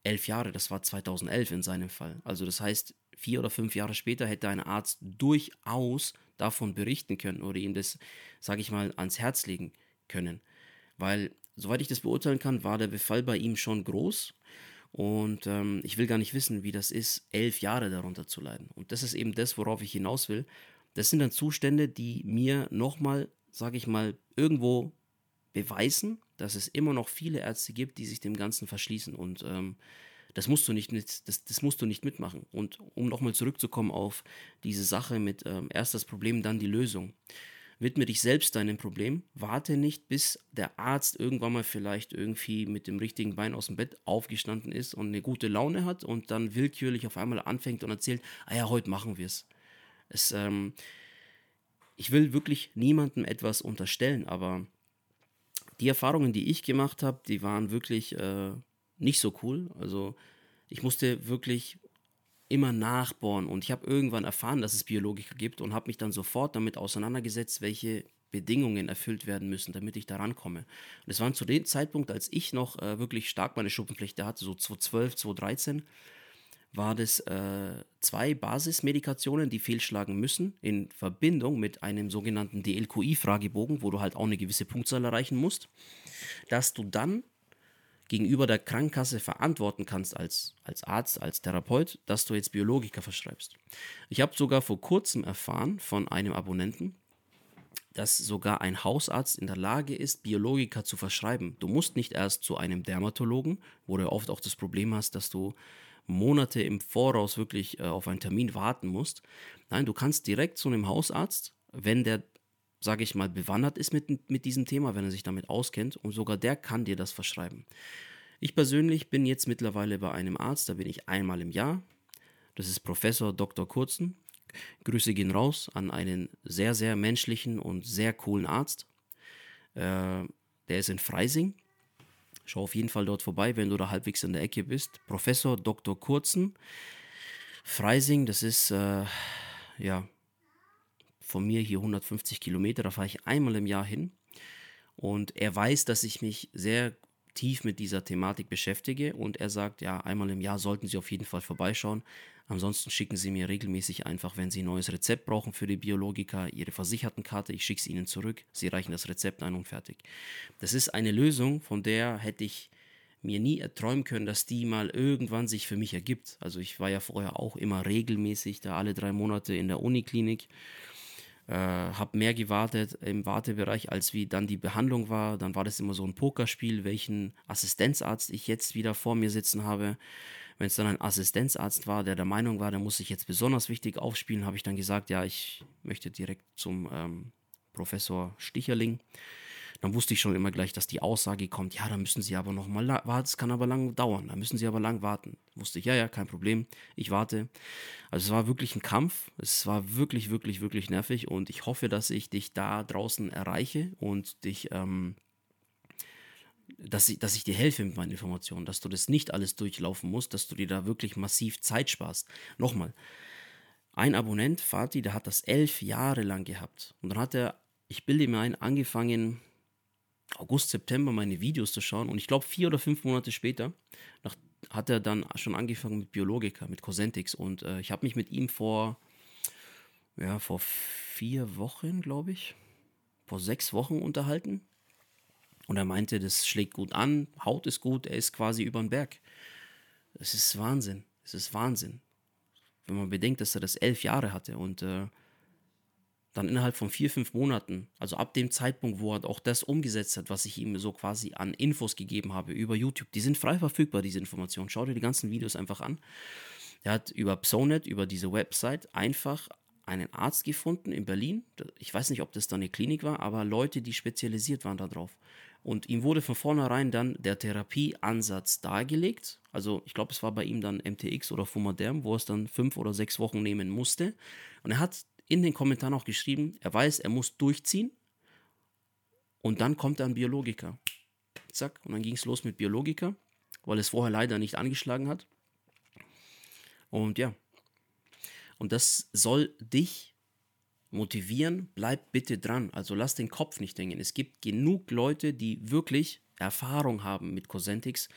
elf 0.03 0.27
Jahre, 0.27 0.53
das 0.53 0.71
war 0.71 0.83
2011 0.83 1.51
in 1.51 1.63
seinem 1.63 1.89
Fall. 1.91 2.21
Also 2.25 2.45
das 2.45 2.61
heißt, 2.61 2.95
vier 3.17 3.41
oder 3.41 3.51
fünf 3.51 3.75
Jahre 3.75 3.95
später 3.95 4.27
hätte 4.27 4.49
ein 4.49 4.61
Arzt 4.61 4.99
durchaus 5.01 6.15
davon 6.37 6.75
berichten 6.75 7.19
können 7.19 7.43
oder 7.43 7.59
ihm 7.59 7.75
das, 7.75 7.99
sage 8.41 8.63
ich 8.63 8.71
mal, 8.71 8.95
ans 8.97 9.19
Herz 9.19 9.47
legen 9.47 9.73
können. 10.09 10.41
Weil, 10.97 11.33
soweit 11.57 11.83
ich 11.83 11.89
das 11.89 12.01
beurteilen 12.01 12.39
kann, 12.39 12.65
war 12.65 12.79
der 12.79 12.87
Befall 12.87 13.23
bei 13.23 13.37
ihm 13.37 13.57
schon 13.57 13.85
groß. 13.85 14.35
Und 14.93 15.47
ähm, 15.47 15.81
ich 15.85 15.99
will 15.99 16.07
gar 16.07 16.19
nicht 16.19 16.35
wissen, 16.35 16.63
wie 16.63 16.73
das 16.73 16.91
ist, 16.91 17.27
elf 17.31 17.61
Jahre 17.61 17.91
darunter 17.91 18.27
zu 18.27 18.41
leiden. 18.41 18.69
Und 18.75 18.91
das 18.91 19.03
ist 19.03 19.15
eben 19.15 19.35
das, 19.35 19.57
worauf 19.57 19.83
ich 19.83 19.93
hinaus 19.93 20.29
will. 20.29 20.47
Das 20.95 21.11
sind 21.11 21.21
dann 21.21 21.31
Zustände, 21.31 21.89
die 21.89 22.23
mir 22.25 22.67
nochmal, 22.71 23.29
sage 23.51 23.77
ich 23.77 23.87
mal, 23.87 24.17
irgendwo 24.35 24.93
beweisen, 25.53 26.21
dass 26.37 26.55
es 26.55 26.69
immer 26.69 26.93
noch 26.93 27.09
viele 27.09 27.41
Ärzte 27.41 27.73
gibt, 27.73 27.99
die 27.99 28.07
sich 28.07 28.21
dem 28.21 28.37
Ganzen 28.37 28.67
verschließen. 28.67 29.15
Und 29.15 29.45
ähm, 29.47 29.77
das 30.35 30.49
musst 30.49 30.67
du 30.69 30.73
nicht 30.73 30.93
das, 30.93 31.45
das 31.45 31.63
musst 31.63 31.83
du 31.83 31.87
nicht 31.87 32.05
mitmachen. 32.05 32.47
Und 32.53 32.79
um 32.95 33.09
nochmal 33.09 33.35
zurückzukommen 33.35 33.91
auf 33.91 34.25
diese 34.65 34.85
Sache 34.85 35.19
mit 35.19 35.43
ähm, 35.47 35.69
erst 35.73 35.95
das 35.95 36.05
Problem, 36.05 36.43
dann 36.43 36.59
die 36.59 36.67
Lösung. 36.67 37.15
Widme 37.79 38.05
dich 38.05 38.21
selbst 38.21 38.55
deinem 38.57 38.77
Problem. 38.77 39.23
Warte 39.35 39.79
nicht, 39.79 40.07
bis 40.07 40.39
der 40.53 40.79
Arzt 40.79 41.19
irgendwann 41.19 41.55
mal 41.55 41.65
vielleicht 41.65 42.13
irgendwie 42.13 42.67
mit 42.67 42.87
dem 42.87 42.99
richtigen 42.99 43.37
Bein 43.37 43.55
aus 43.55 43.67
dem 43.67 43.77
Bett 43.77 43.97
aufgestanden 44.05 44.71
ist 44.71 44.93
und 44.93 45.09
eine 45.09 45.23
gute 45.23 45.49
Laune 45.49 45.87
hat 45.87 46.05
und 46.05 46.31
dann 46.31 46.55
willkürlich 46.55 47.07
auf 47.07 47.17
einmal 47.17 47.41
anfängt 47.41 47.83
und 47.83 47.91
erzählt, 47.91 48.21
ah 48.45 48.55
ja, 48.55 48.69
heute 48.69 48.91
machen 48.91 49.17
wir 49.17 49.25
es. 49.25 49.47
Es, 50.11 50.31
ähm, 50.33 50.75
ich 51.97 52.11
will 52.11 52.35
wirklich 52.35 52.71
niemandem 52.75 53.25
etwas 53.25 53.63
unterstellen, 53.63 54.29
aber 54.29 54.67
die 55.81 55.89
Erfahrungen, 55.89 56.33
die 56.33 56.51
ich 56.51 56.63
gemacht 56.63 57.03
habe, 57.03 57.21
die 57.27 57.43
waren 57.43 57.71
wirklich 57.71 58.17
äh, 58.19 58.53
nicht 58.99 59.21
so 59.21 59.35
cool. 59.43 59.71
Also 59.79 60.15
ich 60.69 60.83
musste 60.83 61.27
wirklich 61.27 61.79
immer 62.49 62.73
nachbohren 62.73 63.47
und 63.47 63.65
ich 63.65 63.71
habe 63.71 63.87
irgendwann 63.87 64.25
erfahren, 64.25 64.61
dass 64.61 64.75
es 64.75 64.85
Biologiker 64.85 65.37
gibt 65.37 65.61
und 65.61 65.73
habe 65.73 65.89
mich 65.89 65.97
dann 65.97 66.13
sofort 66.13 66.57
damit 66.57 66.77
auseinandergesetzt, 66.77 67.61
welche 67.61 68.05
Bedingungen 68.33 68.89
erfüllt 68.89 69.27
werden 69.27 69.49
müssen, 69.49 69.73
damit 69.73 69.97
ich 69.97 70.07
da 70.07 70.17
rankomme. 70.17 70.61
Und 70.61 70.67
das 71.07 71.21
waren 71.21 71.35
zu 71.35 71.45
dem 71.45 71.65
Zeitpunkt, 71.65 72.11
als 72.11 72.29
ich 72.33 72.53
noch 72.53 72.79
äh, 72.81 72.99
wirklich 72.99 73.29
stark 73.29 73.57
meine 73.57 73.71
Schuppenflechte 73.71 74.27
hatte, 74.27 74.45
so 74.45 74.55
2012, 74.55 75.17
2013, 75.17 75.83
war 76.73 76.95
das 76.95 77.21
äh, 77.21 77.85
zwei 78.01 78.35
Basismedikationen, 78.35 79.51
die 79.51 79.59
fehlschlagen 79.59 80.17
müssen, 80.17 80.55
in 80.61 80.89
Verbindung 80.91 81.59
mit 81.59 81.83
einem 81.83 82.11
sogenannten 82.11 82.63
DLQI-Fragebogen, 82.63 83.83
wo 83.83 83.91
du 83.91 84.01
halt 84.01 84.15
auch 84.15 84.25
eine 84.25 84.37
gewisse 84.37 84.65
Punktzahl 84.65 85.05
erreichen 85.05 85.37
musst, 85.37 85.69
dass 86.49 86.73
du 86.73 86.85
dann 86.85 87.25
gegenüber 88.09 88.47
der 88.47 88.59
Krankenkasse 88.59 89.21
verantworten 89.21 89.87
kannst 89.87 90.17
als, 90.17 90.57
als 90.65 90.83
Arzt, 90.85 91.23
als 91.23 91.43
Therapeut, 91.43 92.01
dass 92.07 92.25
du 92.25 92.35
jetzt 92.35 92.51
Biologika 92.51 93.01
verschreibst. 93.01 93.57
Ich 94.09 94.21
habe 94.21 94.33
sogar 94.37 94.63
vor 94.63 94.81
kurzem 94.81 95.23
erfahren 95.23 95.79
von 95.79 96.09
einem 96.09 96.33
Abonnenten, 96.33 96.97
dass 97.93 98.19
sogar 98.19 98.61
ein 98.61 98.83
Hausarzt 98.83 99.39
in 99.39 99.47
der 99.47 99.57
Lage 99.57 99.95
ist, 99.95 100.23
Biologika 100.23 100.85
zu 100.85 100.97
verschreiben. 100.97 101.57
Du 101.61 101.69
musst 101.69 101.97
nicht 101.97 102.13
erst 102.13 102.43
zu 102.43 102.57
einem 102.57 102.83
Dermatologen, 102.83 103.59
wo 103.87 103.97
du 103.97 104.11
oft 104.11 104.31
auch 104.31 104.41
das 104.41 104.57
Problem 104.57 104.95
hast, 104.95 105.15
dass 105.15 105.31
du 105.31 105.55
Monate 106.11 106.63
im 106.63 106.81
Voraus 106.81 107.39
wirklich 107.39 107.79
äh, 107.81 107.85
auf 107.85 108.09
einen 108.09 108.21
Termin 108.21 108.55
warten 108.55 108.89
musst. 108.89 109.23
Nein, 109.71 109.87
du 109.87 109.93
kannst 109.93 110.27
direkt 110.27 110.59
zu 110.59 110.69
einem 110.69 110.89
Hausarzt, 110.89 111.55
wenn 111.73 112.05
der, 112.05 112.23
sage 112.81 113.03
ich 113.03 113.15
mal, 113.15 113.29
bewandert 113.29 113.79
ist 113.79 113.93
mit, 113.93 114.31
mit 114.31 114.45
diesem 114.45 114.67
Thema, 114.67 114.95
wenn 114.95 115.05
er 115.05 115.11
sich 115.11 115.23
damit 115.23 115.49
auskennt 115.49 115.97
und 115.97 116.13
sogar 116.13 116.37
der 116.37 116.57
kann 116.57 116.85
dir 116.85 116.97
das 116.97 117.13
verschreiben. 117.13 117.65
Ich 118.41 118.55
persönlich 118.55 119.11
bin 119.11 119.27
jetzt 119.27 119.47
mittlerweile 119.47 119.99
bei 119.99 120.11
einem 120.13 120.37
Arzt, 120.37 120.69
da 120.69 120.75
bin 120.75 120.89
ich 120.89 121.09
einmal 121.09 121.41
im 121.41 121.51
Jahr. 121.51 121.83
Das 122.55 122.69
ist 122.69 122.81
Professor 122.81 123.33
Dr. 123.33 123.69
Kurzen. 123.69 124.17
Grüße 124.85 125.15
gehen 125.15 125.31
raus 125.31 125.71
an 125.75 125.91
einen 125.91 126.29
sehr, 126.43 126.75
sehr 126.75 126.97
menschlichen 126.97 127.59
und 127.59 127.87
sehr 127.87 128.13
coolen 128.13 128.47
Arzt. 128.47 128.87
Äh, 129.75 130.25
der 130.69 130.79
ist 130.79 130.89
in 130.89 130.99
Freising. 130.99 131.55
Schau 132.51 132.65
auf 132.65 132.75
jeden 132.75 132.89
Fall 132.89 133.05
dort 133.07 133.23
vorbei, 133.23 133.55
wenn 133.55 133.69
du 133.69 133.77
da 133.77 133.91
halbwegs 133.91 134.25
in 134.25 134.33
der 134.33 134.43
Ecke 134.43 134.65
bist. 134.65 135.01
Professor 135.07 135.57
Dr. 135.57 136.01
Kurzen. 136.01 136.55
Freising, 137.63 138.27
das 138.27 138.43
ist, 138.43 138.73
äh, 138.73 139.05
ja, 139.79 140.09
von 141.21 141.47
mir 141.47 141.61
hier 141.61 141.79
150 141.79 142.41
Kilometer. 142.41 142.83
Da 142.83 142.91
fahre 142.91 143.07
ich 143.07 143.25
einmal 143.25 143.55
im 143.55 143.67
Jahr 143.67 143.85
hin. 143.85 144.11
Und 144.97 145.37
er 145.37 145.55
weiß, 145.55 145.85
dass 145.85 146.03
ich 146.03 146.23
mich 146.23 146.51
sehr 146.53 146.97
tief 147.41 147.65
mit 147.65 147.79
dieser 147.79 148.05
Thematik 148.05 148.51
beschäftige 148.51 149.15
und 149.15 149.39
er 149.39 149.49
sagt, 149.49 149.81
ja, 149.81 149.99
einmal 150.03 150.29
im 150.29 150.43
Jahr 150.43 150.59
sollten 150.59 150.87
Sie 150.87 150.99
auf 150.99 151.11
jeden 151.11 151.25
Fall 151.25 151.41
vorbeischauen. 151.41 152.03
Ansonsten 152.49 152.91
schicken 152.91 153.17
Sie 153.17 153.31
mir 153.31 153.49
regelmäßig 153.49 154.05
einfach, 154.05 154.37
wenn 154.37 154.51
Sie 154.51 154.61
ein 154.61 154.67
neues 154.67 154.93
Rezept 154.93 155.25
brauchen 155.25 155.55
für 155.55 155.67
die 155.67 155.79
Biologika, 155.79 156.49
Ihre 156.49 156.71
Versichertenkarte, 156.71 157.55
ich 157.55 157.65
schicke 157.65 157.81
sie 157.81 157.93
Ihnen 157.93 158.07
zurück, 158.07 158.45
Sie 158.53 158.69
reichen 158.69 158.93
das 158.93 159.09
Rezept 159.09 159.43
ein 159.43 159.55
und 159.55 159.67
fertig. 159.67 159.97
Das 160.59 160.75
ist 160.75 160.91
eine 160.91 161.13
Lösung, 161.13 161.63
von 161.63 161.83
der 161.83 162.19
hätte 162.19 162.45
ich 162.45 162.69
mir 163.23 163.41
nie 163.41 163.61
erträumen 163.61 164.05
können, 164.05 164.27
dass 164.27 164.45
die 164.45 164.67
mal 164.67 164.91
irgendwann 164.91 165.49
sich 165.49 165.67
für 165.67 165.79
mich 165.79 165.95
ergibt. 165.95 166.37
Also 166.41 166.61
ich 166.61 166.79
war 166.79 166.91
ja 166.91 167.01
vorher 167.01 167.41
auch 167.41 167.57
immer 167.57 167.87
regelmäßig 167.87 168.61
da 168.61 168.77
alle 168.77 168.93
drei 168.93 169.13
Monate 169.13 169.55
in 169.55 169.69
der 169.69 169.81
Uniklinik 169.81 170.47
äh, 171.51 171.55
habe 171.55 172.17
mehr 172.17 172.33
gewartet 172.33 172.97
im 173.03 173.27
Wartebereich, 173.27 173.91
als 173.91 174.15
wie 174.15 174.29
dann 174.29 174.47
die 174.47 174.57
Behandlung 174.57 175.09
war. 175.09 175.37
Dann 175.37 175.57
war 175.57 175.65
das 175.65 175.81
immer 175.81 175.95
so 175.95 176.07
ein 176.07 176.15
Pokerspiel, 176.15 176.85
welchen 176.85 177.35
Assistenzarzt 177.49 178.31
ich 178.31 178.47
jetzt 178.47 178.77
wieder 178.77 178.95
vor 178.95 179.17
mir 179.17 179.31
sitzen 179.31 179.65
habe. 179.65 179.99
Wenn 180.59 180.69
es 180.69 180.77
dann 180.77 180.87
ein 180.87 181.01
Assistenzarzt 181.01 181.89
war, 181.89 182.05
der 182.05 182.15
der 182.15 182.25
Meinung 182.25 182.61
war, 182.61 182.71
der 182.71 182.79
muss 182.79 182.99
sich 182.99 183.09
jetzt 183.09 183.27
besonders 183.27 183.69
wichtig 183.69 183.99
aufspielen, 183.99 184.47
habe 184.47 184.57
ich 184.57 184.63
dann 184.63 184.77
gesagt, 184.77 185.11
ja, 185.11 185.25
ich 185.25 185.65
möchte 185.83 186.11
direkt 186.13 186.45
zum 186.55 186.89
ähm, 186.93 187.33
Professor 187.73 188.33
Sticherling 188.39 189.01
dann 189.81 189.95
wusste 189.95 190.13
ich 190.15 190.21
schon 190.21 190.35
immer 190.35 190.51
gleich, 190.51 190.73
dass 190.73 190.87
die 190.87 191.01
Aussage 191.01 191.49
kommt, 191.49 191.75
ja, 191.75 191.89
da 191.89 191.97
müssen 191.97 192.23
Sie 192.23 192.37
aber 192.37 192.53
noch 192.53 192.69
mal 192.69 192.87
warten, 192.89 193.25
es 193.25 193.37
kann 193.37 193.51
aber 193.51 193.67
lang 193.67 193.95
dauern, 193.95 194.29
da 194.29 194.37
müssen 194.37 194.59
Sie 194.59 194.67
aber 194.67 194.81
lang 194.81 195.01
warten. 195.01 195.39
Wusste 195.55 195.79
ich, 195.79 195.87
ja, 195.87 195.95
ja, 195.95 196.09
kein 196.09 196.27
Problem, 196.27 196.67
ich 196.97 197.11
warte. 197.11 197.49
Also 198.11 198.27
es 198.27 198.31
war 198.31 198.47
wirklich 198.47 198.77
ein 198.77 198.83
Kampf, 198.83 199.31
es 199.39 199.67
war 199.67 199.95
wirklich, 199.95 200.31
wirklich, 200.31 200.61
wirklich 200.61 200.91
nervig 200.91 201.29
und 201.29 201.49
ich 201.49 201.65
hoffe, 201.67 201.89
dass 201.89 202.11
ich 202.11 202.29
dich 202.29 202.53
da 202.53 202.85
draußen 202.85 203.31
erreiche 203.33 203.93
und 203.99 204.45
dich, 204.45 204.69
ähm, 204.71 205.17
dass 206.79 207.09
ich, 207.09 207.19
dass 207.19 207.35
ich 207.35 207.45
dir 207.45 207.55
helfe 207.55 207.85
mit 207.85 207.97
meinen 207.97 208.11
Informationen, 208.11 208.67
dass 208.67 208.81
du 208.81 208.89
das 208.89 209.09
nicht 209.09 209.33
alles 209.33 209.57
durchlaufen 209.57 210.11
musst, 210.11 210.35
dass 210.35 210.47
du 210.47 210.55
dir 210.55 210.67
da 210.67 210.85
wirklich 210.85 211.17
massiv 211.17 211.61
Zeit 211.61 211.89
sparst. 211.89 212.29
Nochmal, 212.59 212.93
ein 213.93 214.15
Abonnent, 214.15 214.61
Fatih, 214.61 215.03
der 215.03 215.15
hat 215.15 215.27
das 215.27 215.41
elf 215.41 215.81
Jahre 215.81 216.23
lang 216.23 216.45
gehabt 216.45 216.95
und 217.01 217.09
dann 217.09 217.19
hat 217.19 217.35
er 217.35 217.61
ich 217.91 218.07
bilde 218.07 218.29
mir 218.29 218.39
ein, 218.39 218.55
angefangen 218.55 219.41
August, 220.37 220.71
September 220.71 221.13
meine 221.13 221.41
Videos 221.41 221.73
zu 221.73 221.81
schauen 221.81 222.09
und 222.09 222.19
ich 222.19 222.27
glaube 222.27 222.45
vier 222.45 222.69
oder 222.69 222.79
fünf 222.79 223.05
Monate 223.05 223.33
später 223.33 223.73
nach, 224.23 224.37
hat 224.71 224.91
er 224.91 225.01
dann 225.01 225.25
schon 225.35 225.55
angefangen 225.55 225.99
mit 225.99 226.13
Biologika, 226.13 226.67
mit 226.69 226.83
Cosentix 226.83 227.35
und 227.35 227.63
äh, 227.63 227.81
ich 227.81 227.91
habe 227.91 228.07
mich 228.07 228.17
mit 228.17 228.31
ihm 228.31 228.49
vor, 228.49 228.99
ja, 230.17 230.39
vor 230.39 230.59
vier 230.61 231.57
Wochen, 231.57 232.01
glaube 232.01 232.33
ich, 232.33 232.55
vor 233.27 233.41
sechs 233.41 233.73
Wochen 233.73 234.01
unterhalten 234.01 234.63
und 235.67 235.77
er 235.77 235.85
meinte, 235.85 236.19
das 236.19 236.47
schlägt 236.49 236.75
gut 236.75 236.93
an, 236.93 237.29
Haut 237.45 237.67
ist 237.67 237.81
gut, 237.81 238.07
er 238.07 238.17
ist 238.17 238.33
quasi 238.33 238.63
über 238.65 238.81
den 238.81 238.91
Berg. 238.91 239.21
Es 240.15 240.35
ist 240.35 240.59
Wahnsinn, 240.59 241.05
es 241.23 241.35
ist 241.35 241.55
Wahnsinn. 241.55 242.01
Wenn 242.87 242.97
man 242.97 243.09
bedenkt, 243.09 243.41
dass 243.41 243.55
er 243.55 243.61
das 243.61 243.77
elf 243.77 244.03
Jahre 244.03 244.33
hatte 244.33 244.59
und 244.59 244.83
äh, 244.83 245.07
dann 246.33 246.49
innerhalb 246.49 246.77
von 246.77 246.91
vier, 246.91 247.11
fünf 247.11 247.35
Monaten, 247.35 247.89
also 247.99 248.17
ab 248.17 248.35
dem 248.35 248.51
Zeitpunkt, 248.51 249.01
wo 249.01 249.15
er 249.15 249.25
auch 249.25 249.41
das 249.41 249.63
umgesetzt 249.63 250.17
hat, 250.17 250.31
was 250.31 250.45
ich 250.45 250.59
ihm 250.59 250.79
so 250.79 250.93
quasi 250.93 251.33
an 251.35 251.55
Infos 251.55 251.97
gegeben 251.97 252.35
habe 252.35 252.53
über 252.53 252.77
YouTube, 252.77 253.11
die 253.13 253.21
sind 253.21 253.37
frei 253.37 253.59
verfügbar, 253.59 254.03
diese 254.03 254.19
Informationen. 254.19 254.69
Schau 254.69 254.85
dir 254.87 254.95
die 254.95 255.01
ganzen 255.01 255.31
Videos 255.31 255.57
einfach 255.57 255.81
an. 255.81 255.99
Er 256.83 256.93
hat 256.93 257.11
über 257.11 257.37
Psonet, 257.37 257.87
über 257.87 258.07
diese 258.07 258.33
Website, 258.33 258.95
einfach 258.95 259.49
einen 259.85 260.13
Arzt 260.15 260.45
gefunden 260.45 260.93
in 260.93 261.05
Berlin. 261.05 261.45
Ich 261.79 261.93
weiß 261.93 262.11
nicht, 262.11 262.23
ob 262.23 262.33
das 262.33 262.47
dann 262.47 262.61
eine 262.61 262.69
Klinik 262.69 263.03
war, 263.03 263.21
aber 263.21 263.45
Leute, 263.45 263.83
die 263.83 263.93
spezialisiert 263.93 264.65
waren 264.65 264.77
darauf. 264.77 265.17
Und 265.63 265.89
ihm 265.89 266.05
wurde 266.05 266.23
von 266.23 266.37
vornherein 266.37 266.91
dann 266.91 267.17
der 267.19 267.39
Therapieansatz 267.39 268.61
dargelegt. 268.61 269.41
Also 269.53 269.83
ich 269.85 269.93
glaube, 269.93 270.13
es 270.13 270.23
war 270.23 270.33
bei 270.33 270.45
ihm 270.45 270.61
dann 270.61 270.77
MTX 270.77 271.33
oder 271.33 271.45
Fumaderm, 271.45 272.05
wo 272.05 272.15
es 272.15 272.25
dann 272.25 272.49
fünf 272.49 272.77
oder 272.77 272.95
sechs 272.95 273.19
Wochen 273.19 273.43
nehmen 273.43 273.69
musste. 273.69 274.15
Und 274.63 274.71
er 274.71 274.79
hat 274.79 275.05
in 275.31 275.43
den 275.43 275.55
Kommentaren 275.55 275.95
auch 275.95 276.05
geschrieben, 276.05 276.59
er 276.61 276.75
weiß, 276.75 276.99
er 276.99 277.09
muss 277.09 277.37
durchziehen 277.37 277.93
und 279.41 279.61
dann 279.61 279.77
kommt 279.77 280.01
er 280.01 280.07
an 280.07 280.15
Biologiker. 280.15 280.77
Zack, 281.53 281.81
und 281.85 281.93
dann 281.93 282.03
ging 282.03 282.15
es 282.15 282.25
los 282.25 282.43
mit 282.43 282.57
Biologiker, 282.57 283.15
weil 283.63 283.79
es 283.79 283.91
vorher 283.91 284.11
leider 284.11 284.39
nicht 284.39 284.57
angeschlagen 284.57 285.09
hat. 285.09 285.27
Und 286.91 287.17
ja, 287.17 287.33
und 288.59 288.73
das 288.73 289.09
soll 289.13 289.55
dich 289.61 290.15
motivieren, 290.91 291.71
bleib 291.77 292.11
bitte 292.11 292.39
dran. 292.39 292.71
Also 292.71 292.97
lass 292.97 293.15
den 293.15 293.29
Kopf 293.29 293.61
nicht 293.61 293.79
hängen. 293.79 294.01
Es 294.01 294.15
gibt 294.15 294.43
genug 294.43 294.91
Leute, 294.91 295.33
die 295.33 295.61
wirklich 295.71 296.23
Erfahrung 296.39 297.05
haben 297.05 297.35
mit 297.35 297.47
Cosentix, 297.47 298.09